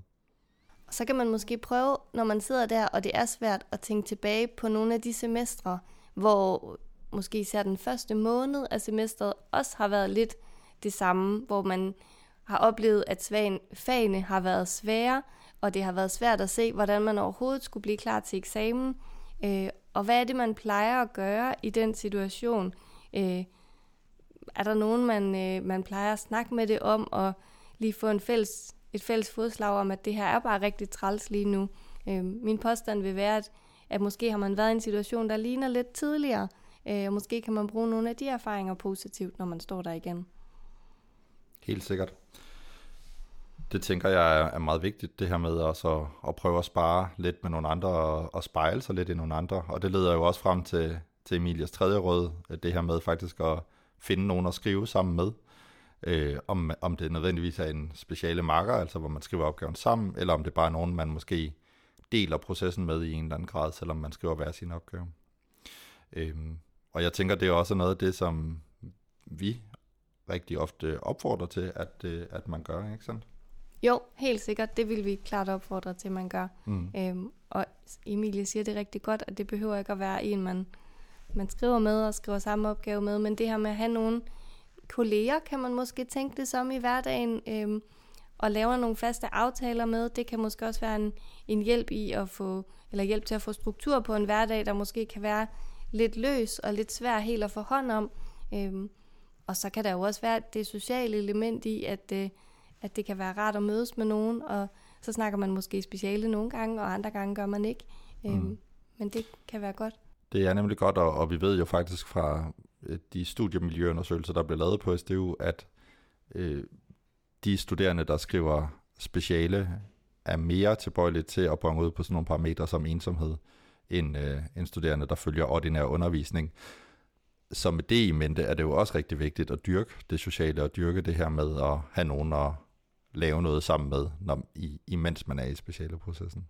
Så 0.89 1.05
kan 1.05 1.15
man 1.15 1.29
måske 1.29 1.57
prøve, 1.57 1.97
når 2.13 2.23
man 2.23 2.41
sidder 2.41 2.65
der, 2.65 2.87
og 2.87 3.03
det 3.03 3.11
er 3.13 3.25
svært 3.25 3.65
at 3.71 3.79
tænke 3.79 4.07
tilbage 4.07 4.47
på 4.47 4.67
nogle 4.67 4.93
af 4.93 5.01
de 5.01 5.13
semestre, 5.13 5.79
hvor 6.13 6.77
måske 7.11 7.39
især 7.39 7.63
den 7.63 7.77
første 7.77 8.15
måned 8.15 8.65
af 8.71 8.81
semesteret 8.81 9.33
også 9.51 9.77
har 9.77 9.87
været 9.87 10.09
lidt 10.09 10.35
det 10.83 10.93
samme, 10.93 11.39
hvor 11.47 11.61
man 11.61 11.93
har 12.43 12.57
oplevet, 12.57 13.03
at 13.07 13.31
fagene 13.73 14.21
har 14.21 14.39
været 14.39 14.67
svære, 14.67 15.23
og 15.61 15.73
det 15.73 15.83
har 15.83 15.91
været 15.91 16.11
svært 16.11 16.41
at 16.41 16.49
se, 16.49 16.73
hvordan 16.73 17.01
man 17.01 17.17
overhovedet 17.17 17.63
skulle 17.63 17.81
blive 17.81 17.97
klar 17.97 18.19
til 18.19 18.37
eksamen. 18.37 18.95
Øh, 19.43 19.69
og 19.93 20.03
hvad 20.03 20.19
er 20.19 20.23
det, 20.23 20.35
man 20.35 20.55
plejer 20.55 21.01
at 21.01 21.13
gøre 21.13 21.55
i 21.63 21.69
den 21.69 21.93
situation? 21.93 22.73
Øh, 23.13 23.43
er 24.55 24.63
der 24.63 24.73
nogen, 24.73 25.05
man, 25.05 25.35
øh, 25.35 25.65
man 25.65 25.83
plejer 25.83 26.13
at 26.13 26.19
snakke 26.19 26.55
med 26.55 26.67
det 26.67 26.79
om, 26.79 27.07
og 27.11 27.33
lige 27.79 27.93
få 27.93 28.07
en 28.07 28.19
fælles, 28.19 28.74
et 28.95 29.03
fælles 29.03 29.31
fodslag 29.31 29.69
om, 29.69 29.91
at 29.91 30.05
det 30.05 30.15
her 30.15 30.25
er 30.25 30.39
bare 30.39 30.61
rigtig 30.61 30.89
træls 30.89 31.29
lige 31.29 31.45
nu? 31.45 31.69
Øh, 32.07 32.23
min 32.23 32.57
påstand 32.57 33.01
vil 33.01 33.15
være, 33.15 33.37
at, 33.37 33.51
at 33.89 34.01
måske 34.01 34.31
har 34.31 34.37
man 34.37 34.57
været 34.57 34.69
i 34.69 34.71
en 34.71 34.81
situation, 34.81 35.29
der 35.29 35.37
ligner 35.37 35.67
lidt 35.67 35.91
tidligere, 35.91 36.47
øh, 36.87 37.07
og 37.07 37.13
måske 37.13 37.41
kan 37.41 37.53
man 37.53 37.67
bruge 37.67 37.89
nogle 37.89 38.09
af 38.09 38.15
de 38.15 38.27
erfaringer 38.27 38.73
positivt, 38.73 39.39
når 39.39 39.45
man 39.45 39.59
står 39.59 39.81
der 39.81 39.91
igen. 39.91 40.25
Helt 41.63 41.83
sikkert. 41.83 42.13
Det 43.71 43.81
tænker 43.81 44.09
jeg 44.09 44.49
er 44.53 44.59
meget 44.59 44.83
vigtigt, 44.83 45.19
det 45.19 45.27
her 45.27 45.37
med 45.37 45.51
også 45.51 45.99
at, 45.99 46.07
at 46.27 46.35
prøve 46.35 46.57
at 46.57 46.65
spare 46.65 47.09
lidt 47.17 47.43
med 47.43 47.51
nogle 47.51 47.67
andre 47.67 47.89
og, 47.89 48.35
og 48.35 48.43
spejle 48.43 48.81
sig 48.81 48.95
lidt 48.95 49.09
i 49.09 49.13
nogle 49.13 49.35
andre. 49.35 49.63
Og 49.67 49.81
det 49.81 49.91
leder 49.91 50.13
jo 50.13 50.23
også 50.23 50.39
frem 50.39 50.63
til, 50.63 50.99
til 51.25 51.37
Emilias 51.37 51.71
tredje 51.71 51.97
råd, 51.97 52.31
det 52.63 52.73
her 52.73 52.81
med 52.81 53.01
faktisk 53.01 53.39
at 53.39 53.59
finde 53.99 54.27
nogen 54.27 54.45
at 54.45 54.53
skrive 54.53 54.87
sammen 54.87 55.15
med. 55.15 55.31
Øh, 56.03 56.37
om, 56.47 56.71
om 56.81 56.95
det 56.95 57.11
nødvendigvis 57.11 57.59
er 57.59 57.65
en 57.65 57.91
speciale 57.95 58.43
marker, 58.43 58.73
altså 58.73 58.99
hvor 58.99 59.09
man 59.09 59.21
skriver 59.21 59.45
opgaven 59.45 59.75
sammen, 59.75 60.15
eller 60.17 60.33
om 60.33 60.43
det 60.43 60.53
bare 60.53 60.65
er 60.65 60.71
nogen, 60.71 60.95
man 60.95 61.07
måske 61.07 61.53
deler 62.11 62.37
processen 62.37 62.85
med 62.85 63.03
i 63.03 63.13
en 63.13 63.23
eller 63.23 63.35
anden 63.35 63.47
grad, 63.47 63.71
selvom 63.71 63.97
man 63.97 64.11
skriver 64.11 64.35
hver 64.35 64.51
sin 64.51 64.71
opgave. 64.71 65.07
Øh, 66.13 66.35
og 66.93 67.03
jeg 67.03 67.13
tænker, 67.13 67.35
det 67.35 67.47
er 67.47 67.51
også 67.51 67.75
noget 67.75 67.91
af 67.91 67.97
det, 67.97 68.15
som 68.15 68.61
vi 69.25 69.61
rigtig 70.29 70.59
ofte 70.59 71.03
opfordrer 71.03 71.47
til, 71.47 71.71
at, 71.75 72.03
øh, 72.03 72.25
at 72.29 72.47
man 72.47 72.63
gør, 72.63 72.91
ikke 72.93 73.05
sandt? 73.05 73.27
Jo, 73.83 74.01
helt 74.13 74.41
sikkert. 74.41 74.77
Det 74.77 74.89
vil 74.89 75.05
vi 75.05 75.15
klart 75.15 75.49
opfordre 75.49 75.93
til, 75.93 76.07
at 76.07 76.11
man 76.11 76.29
gør. 76.29 76.47
Mm. 76.65 76.89
Øhm, 76.97 77.31
og 77.49 77.65
Emilie 78.05 78.45
siger 78.45 78.63
det 78.63 78.75
rigtig 78.75 79.01
godt, 79.01 79.23
at 79.27 79.37
det 79.37 79.47
behøver 79.47 79.75
ikke 79.77 79.91
at 79.91 79.99
være 79.99 80.23
en, 80.23 80.41
man, 80.41 80.65
man 81.33 81.49
skriver 81.49 81.79
med 81.79 82.03
og 82.03 82.13
skriver 82.13 82.39
samme 82.39 82.69
opgave 82.69 83.01
med, 83.01 83.19
men 83.19 83.35
det 83.35 83.47
her 83.47 83.57
med 83.57 83.69
at 83.71 83.77
have 83.77 83.93
nogle 83.93 84.21
kolleger, 84.89 85.39
kan 85.39 85.59
man 85.59 85.73
måske 85.73 86.03
tænke 86.03 86.37
det 86.37 86.47
som 86.47 86.71
i 86.71 86.77
hverdagen, 86.77 87.41
øhm, 87.47 87.81
og 88.37 88.51
laver 88.51 88.77
nogle 88.77 88.95
faste 88.95 89.33
aftaler 89.33 89.85
med, 89.85 90.09
det 90.09 90.27
kan 90.27 90.39
måske 90.39 90.65
også 90.65 90.79
være 90.79 90.95
en, 90.95 91.13
en 91.47 91.61
hjælp 91.61 91.91
i 91.91 92.11
at 92.11 92.29
få, 92.29 92.63
eller 92.91 93.03
hjælp 93.03 93.25
til 93.25 93.35
at 93.35 93.41
få 93.41 93.53
struktur 93.53 93.99
på 93.99 94.15
en 94.15 94.25
hverdag, 94.25 94.65
der 94.65 94.73
måske 94.73 95.05
kan 95.05 95.21
være 95.21 95.47
lidt 95.91 96.17
løs 96.17 96.59
og 96.59 96.73
lidt 96.73 96.91
svær 96.91 97.19
helt 97.19 97.43
at 97.43 97.51
få 97.51 97.61
hånd 97.61 97.91
om. 97.91 98.11
Øhm, 98.53 98.89
og 99.47 99.57
så 99.57 99.69
kan 99.69 99.83
der 99.83 99.91
jo 99.91 100.01
også 100.01 100.21
være 100.21 100.41
det 100.53 100.67
sociale 100.67 101.17
element 101.17 101.65
i, 101.65 101.83
at, 101.83 102.11
øh, 102.13 102.29
at 102.81 102.95
det 102.95 103.05
kan 103.05 103.17
være 103.17 103.33
rart 103.37 103.55
at 103.55 103.63
mødes 103.63 103.97
med 103.97 104.05
nogen, 104.05 104.41
og 104.41 104.67
så 105.01 105.11
snakker 105.11 105.37
man 105.37 105.51
måske 105.51 105.81
speciale 105.81 106.27
nogle 106.31 106.49
gange, 106.49 106.81
og 106.81 106.93
andre 106.93 107.11
gange 107.11 107.35
gør 107.35 107.45
man 107.45 107.65
ikke. 107.65 107.83
Øhm, 108.25 108.35
Mm. 108.35 108.57
Men 108.97 109.09
det 109.09 109.25
kan 109.47 109.61
være 109.61 109.73
godt. 109.73 109.93
Det 110.31 110.47
er 110.47 110.53
nemlig 110.53 110.77
godt, 110.77 110.97
og, 110.97 111.13
og 111.13 111.29
vi 111.29 111.41
ved 111.41 111.57
jo 111.57 111.65
faktisk 111.65 112.07
fra 112.07 112.37
øh, 112.39 112.45
Øh, 112.85 112.99
de 113.13 113.25
studiemiljøundersøgelser, 113.25 114.33
der 114.33 114.43
blev 114.43 114.57
lavet 114.57 114.79
på 114.79 114.97
SDU, 114.97 115.35
at 115.39 115.67
øh, 116.35 116.63
de 117.43 117.57
studerende, 117.57 118.03
der 118.03 118.17
skriver 118.17 118.67
speciale, 118.99 119.81
er 120.25 120.37
mere 120.37 120.75
tilbøjelige 120.75 121.23
til 121.23 121.41
at 121.41 121.59
bonge 121.59 121.83
ud 121.83 121.91
på 121.91 122.03
sådan 122.03 122.13
nogle 122.13 122.25
parametre 122.25 122.67
som 122.67 122.85
ensomhed, 122.85 123.35
end, 123.89 124.17
øh, 124.17 124.37
end 124.55 124.67
studerende, 124.67 125.05
der 125.05 125.15
følger 125.15 125.45
ordinær 125.45 125.83
undervisning. 125.83 126.53
Så 127.51 127.71
med 127.71 127.83
det 127.83 128.07
i 128.07 128.11
mente 128.11 128.41
er 128.41 128.53
det 128.53 128.63
jo 128.63 128.71
også 128.71 128.95
rigtig 128.95 129.19
vigtigt 129.19 129.51
at 129.51 129.65
dyrke 129.65 129.91
det 130.09 130.19
sociale, 130.19 130.63
og 130.63 130.75
dyrke 130.75 131.01
det 131.01 131.15
her 131.15 131.29
med 131.29 131.61
at 131.61 131.77
have 131.91 132.07
nogen 132.07 132.33
at 132.33 132.51
lave 133.13 133.41
noget 133.41 133.63
sammen 133.63 133.89
med, 133.89 134.07
når, 134.21 134.51
i, 134.55 134.81
imens 134.87 135.27
man 135.27 135.39
er 135.39 135.45
i 135.45 135.55
specialeprocessen. 135.55 136.47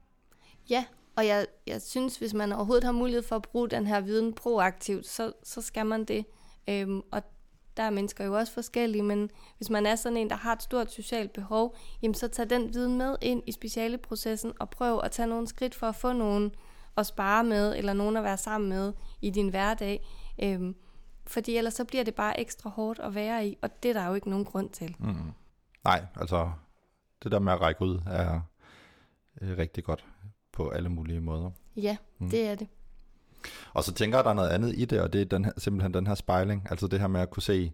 Ja, 0.69 0.86
og 1.17 1.28
jeg, 1.28 1.45
jeg 1.67 1.82
synes, 1.82 2.17
hvis 2.17 2.34
man 2.34 2.51
overhovedet 2.51 2.84
har 2.84 2.91
mulighed 2.91 3.23
for 3.23 3.36
at 3.36 3.41
bruge 3.41 3.69
den 3.69 3.88
her 3.88 4.01
viden 4.01 4.34
proaktivt, 4.34 5.08
så, 5.08 5.32
så 5.43 5.62
skal 5.62 5.86
man 5.86 6.06
det. 6.06 6.25
Øhm, 6.69 7.01
og 7.12 7.23
der 7.78 7.84
er 7.84 7.89
mennesker 7.89 8.25
jo 8.25 8.38
også 8.38 8.54
forskellige, 8.54 9.04
men 9.04 9.30
hvis 9.58 9.69
man 9.69 9.86
er 9.86 9.95
sådan 9.95 10.17
en, 10.17 10.30
der 10.30 10.36
har 10.36 10.54
et 10.54 10.63
stort 10.63 10.91
socialt 10.91 11.34
behov, 11.34 11.75
jamen 12.01 12.15
så 12.15 12.28
tag 12.28 12.49
den 12.49 12.73
viden 12.73 12.97
med 12.97 13.15
ind 13.21 13.43
i 13.47 13.51
specialeprocessen 13.51 14.54
og 14.60 14.69
prøv 14.69 14.99
at 15.04 15.12
tage 15.12 15.28
nogle 15.28 15.47
skridt 15.47 15.75
for 15.75 15.88
at 15.88 15.95
få 15.95 16.13
nogen 16.13 16.51
at 16.97 17.06
spare 17.06 17.43
med, 17.43 17.75
eller 17.78 17.93
nogen 17.93 18.17
at 18.17 18.23
være 18.23 18.38
sammen 18.38 18.69
med 18.69 18.93
i 19.21 19.30
din 19.30 19.49
hverdag. 19.49 20.08
Øhm, 20.43 20.75
fordi 21.28 21.58
ellers 21.58 21.73
så 21.73 21.86
bliver 21.86 22.04
det 22.04 22.15
bare 22.15 22.39
ekstra 22.39 22.69
hårdt 22.69 22.99
at 22.99 23.15
være 23.15 23.47
i, 23.47 23.58
og 23.62 23.84
det 23.84 23.89
er 23.89 23.93
der 23.93 24.08
jo 24.08 24.13
ikke 24.13 24.30
nogen 24.30 24.45
grund 24.45 24.69
til. 24.69 24.95
Mm. 24.99 25.32
Nej, 25.84 26.06
altså 26.15 26.51
det 27.23 27.32
der 27.32 27.39
med 27.39 27.54
at 27.54 27.62
række 27.62 27.82
ud 27.82 27.99
er 28.08 28.41
øh, 29.41 29.58
rigtig 29.58 29.84
godt 29.84 30.06
på 30.56 30.70
alle 30.70 30.89
mulige 30.89 31.22
måder. 31.22 31.52
Ja, 31.76 31.98
Mm. 32.20 32.30
det 32.30 32.48
er 32.48 32.56
det. 32.56 32.68
Og 33.74 33.84
så 33.84 33.94
tænker 33.94 34.18
jeg, 34.18 34.20
at 34.20 34.26
der 34.26 34.30
er 34.32 34.36
noget 34.36 34.50
andet 34.50 34.74
i 34.78 34.86
det, 34.86 35.02
og 35.02 35.13
det 35.13 35.22
er 35.22 35.26
den 35.26 35.46
her, 35.46 35.52
simpelthen 35.58 35.94
den 35.94 36.08
her 36.08 36.15
spejling. 36.15 36.68
Altså 36.70 36.88
det 36.88 37.00
her 37.00 37.08
med 37.08 37.22
at 37.22 37.30
kunne 37.30 37.44
se, 37.44 37.72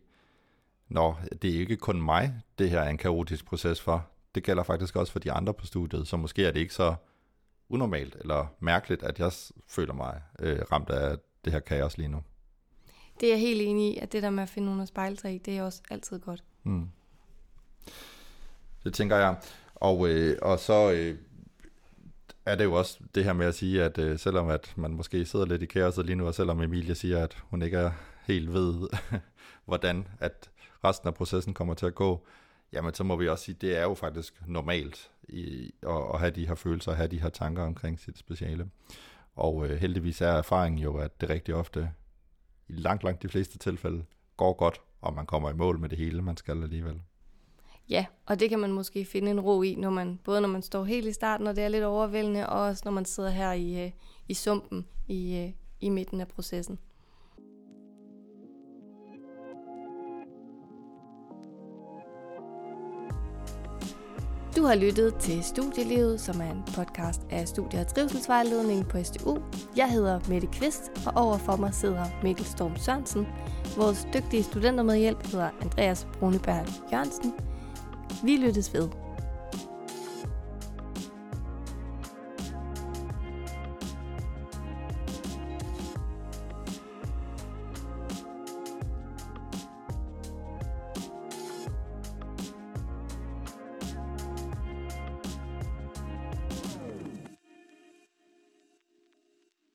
Nå, 0.90 1.16
det 1.42 1.56
er 1.56 1.60
ikke 1.60 1.78
kun 1.78 2.02
mig, 2.02 2.34
det 2.60 2.70
her 2.70 2.80
er 2.80 2.90
en 2.90 2.98
kaotisk 2.98 3.46
proces 3.46 3.82
for. 3.82 4.08
Det 4.36 4.44
gælder 4.44 4.64
faktisk 4.64 4.96
også 4.96 5.12
for 5.12 5.20
de 5.20 5.32
andre 5.32 5.54
på 5.54 5.66
studiet, 5.66 6.08
så 6.08 6.18
måske 6.18 6.46
er 6.46 6.52
det 6.52 6.60
ikke 6.60 6.74
så 6.74 6.96
unormalt 7.70 8.16
eller 8.20 8.48
mærkeligt, 8.60 9.04
at 9.04 9.20
jeg 9.20 9.32
føler 9.68 9.94
mig 9.94 10.22
øh, 10.40 10.60
ramt 10.72 10.90
af 10.90 11.18
det 11.46 11.54
her 11.54 11.60
kaos 11.60 11.98
lige 11.98 12.08
nu. 12.08 12.22
Det 13.20 13.28
er 13.28 13.32
jeg 13.34 13.40
helt 13.40 13.62
enig 13.62 13.94
i, 13.94 13.98
at 13.98 14.12
det 14.12 14.24
der 14.24 14.30
med 14.30 14.44
at 14.44 14.50
finde 14.50 14.66
nogen 14.66 14.82
at 14.82 14.88
spejle 14.88 15.18
sig 15.18 15.34
i, 15.36 15.38
det 15.38 15.58
er 15.58 15.64
også 15.64 15.82
altid 15.90 16.20
godt. 16.20 16.44
Mm. 16.64 16.88
Det 18.84 18.94
tænker 18.94 19.16
jeg. 19.18 19.36
Og, 19.76 20.10
øh, 20.10 20.38
og 20.42 20.60
så 20.60 20.92
øh, 20.92 21.18
er 22.46 22.56
det 22.56 22.64
jo 22.64 22.74
også 22.74 23.00
det 23.16 23.24
her 23.24 23.34
med 23.34 23.46
at 23.46 23.56
sige, 23.56 23.84
at 23.84 23.98
øh, 23.98 24.20
selvom 24.20 24.50
at 24.50 24.74
man 24.78 24.92
måske 24.92 25.26
sidder 25.26 25.46
lidt 25.46 25.62
i 25.62 25.66
kaoset 25.66 26.06
lige 26.06 26.16
nu, 26.16 26.28
og 26.28 26.36
selvom 26.36 26.62
Emilie 26.62 26.96
siger, 26.96 27.24
at 27.24 27.38
hun 27.50 27.62
ikke 27.62 27.78
er 27.78 27.92
helt 28.28 28.54
ved, 28.54 28.90
hvordan 29.66 30.08
at 30.20 30.50
resten 30.84 31.08
af 31.08 31.14
processen 31.14 31.54
kommer 31.54 31.74
til 31.74 31.86
at 31.86 31.96
gå, 31.96 32.26
jamen 32.74 32.94
så 32.94 33.04
må 33.04 33.16
vi 33.16 33.28
også 33.28 33.46
sige, 33.46 33.56
at 33.56 33.62
det 33.62 33.78
er 33.78 33.84
jo 33.84 33.94
faktisk 33.94 34.42
normalt 34.48 35.12
i, 35.24 35.74
at, 35.84 36.04
at 36.14 36.20
have 36.20 36.32
de 36.32 36.48
her 36.48 36.56
følelser, 36.56 36.92
at 36.92 36.98
have 36.98 37.08
de 37.08 37.22
her 37.22 37.30
tanker 37.30 37.64
omkring 37.64 38.00
sit 38.00 38.18
speciale. 38.18 38.70
Og 39.36 39.68
øh, 39.68 39.78
heldigvis 39.78 40.22
er 40.22 40.28
erfaringen 40.32 40.80
jo, 40.80 40.98
at 40.98 41.22
det 41.22 41.30
rigtig 41.30 41.56
ofte, 41.56 41.92
i 42.68 42.74
langt, 42.74 43.04
langt 43.04 43.24
de 43.24 43.30
fleste 43.30 43.58
tilfælde, 43.58 44.04
går 44.38 44.54
godt, 44.54 44.82
og 45.02 45.14
man 45.14 45.26
kommer 45.26 45.50
i 45.50 45.54
mål 45.54 45.80
med 45.80 45.90
det 45.90 45.98
hele, 45.98 46.22
man 46.22 46.38
skal 46.38 46.64
alligevel. 46.64 47.02
Ja, 47.92 48.06
og 48.26 48.40
det 48.40 48.50
kan 48.50 48.60
man 48.60 48.72
måske 48.72 49.06
finde 49.06 49.32
en 49.32 49.40
ro 49.40 49.62
i, 49.62 49.76
når 49.76 49.90
man, 49.90 50.20
både 50.24 50.42
når 50.42 50.48
man 50.48 50.62
står 50.62 50.84
helt 50.84 51.08
i 51.08 51.14
starten, 51.14 51.48
og 51.48 51.56
det 51.56 51.64
er 51.64 51.68
lidt 51.68 51.84
overvældende, 51.84 52.50
og 52.50 52.62
også 52.62 52.82
når 52.86 52.92
man 52.92 53.06
sidder 53.06 53.30
her 53.30 53.52
i, 53.52 53.86
øh, 53.86 53.92
i 54.28 54.34
sumpen 54.34 54.88
i, 55.08 55.38
øh, 55.38 55.52
i 55.82 55.90
midten 55.90 56.22
af 56.22 56.28
processen. 56.28 56.80
Du 64.56 64.64
har 64.66 64.76
lyttet 64.76 65.16
til 65.16 65.44
Studielivet, 65.44 66.22
som 66.22 66.42
er 66.42 66.52
en 66.52 66.64
podcast 66.76 67.22
af 67.30 67.48
Studie- 67.48 67.80
og 67.80 67.88
Trivselsvejledning 67.88 68.88
på 68.88 69.04
SDU. 69.04 69.38
Jeg 69.76 69.92
hedder 69.92 70.20
Mette 70.30 70.48
Kvist, 70.48 70.92
og 71.06 71.14
overfor 71.16 71.56
mig 71.56 71.74
sidder 71.74 72.06
Mikkel 72.24 72.46
Storm 72.46 72.78
Sørensen. 72.78 73.28
Vores 73.78 74.08
dygtige 74.14 74.44
studentermedhjælp 74.44 75.28
hedder 75.28 75.50
Andreas 75.62 76.08
Bruneberg 76.20 76.92
Jørgensen. 76.92 77.51
Vi 78.24 78.38
lyttes 78.38 78.74
ved. 78.74 79.01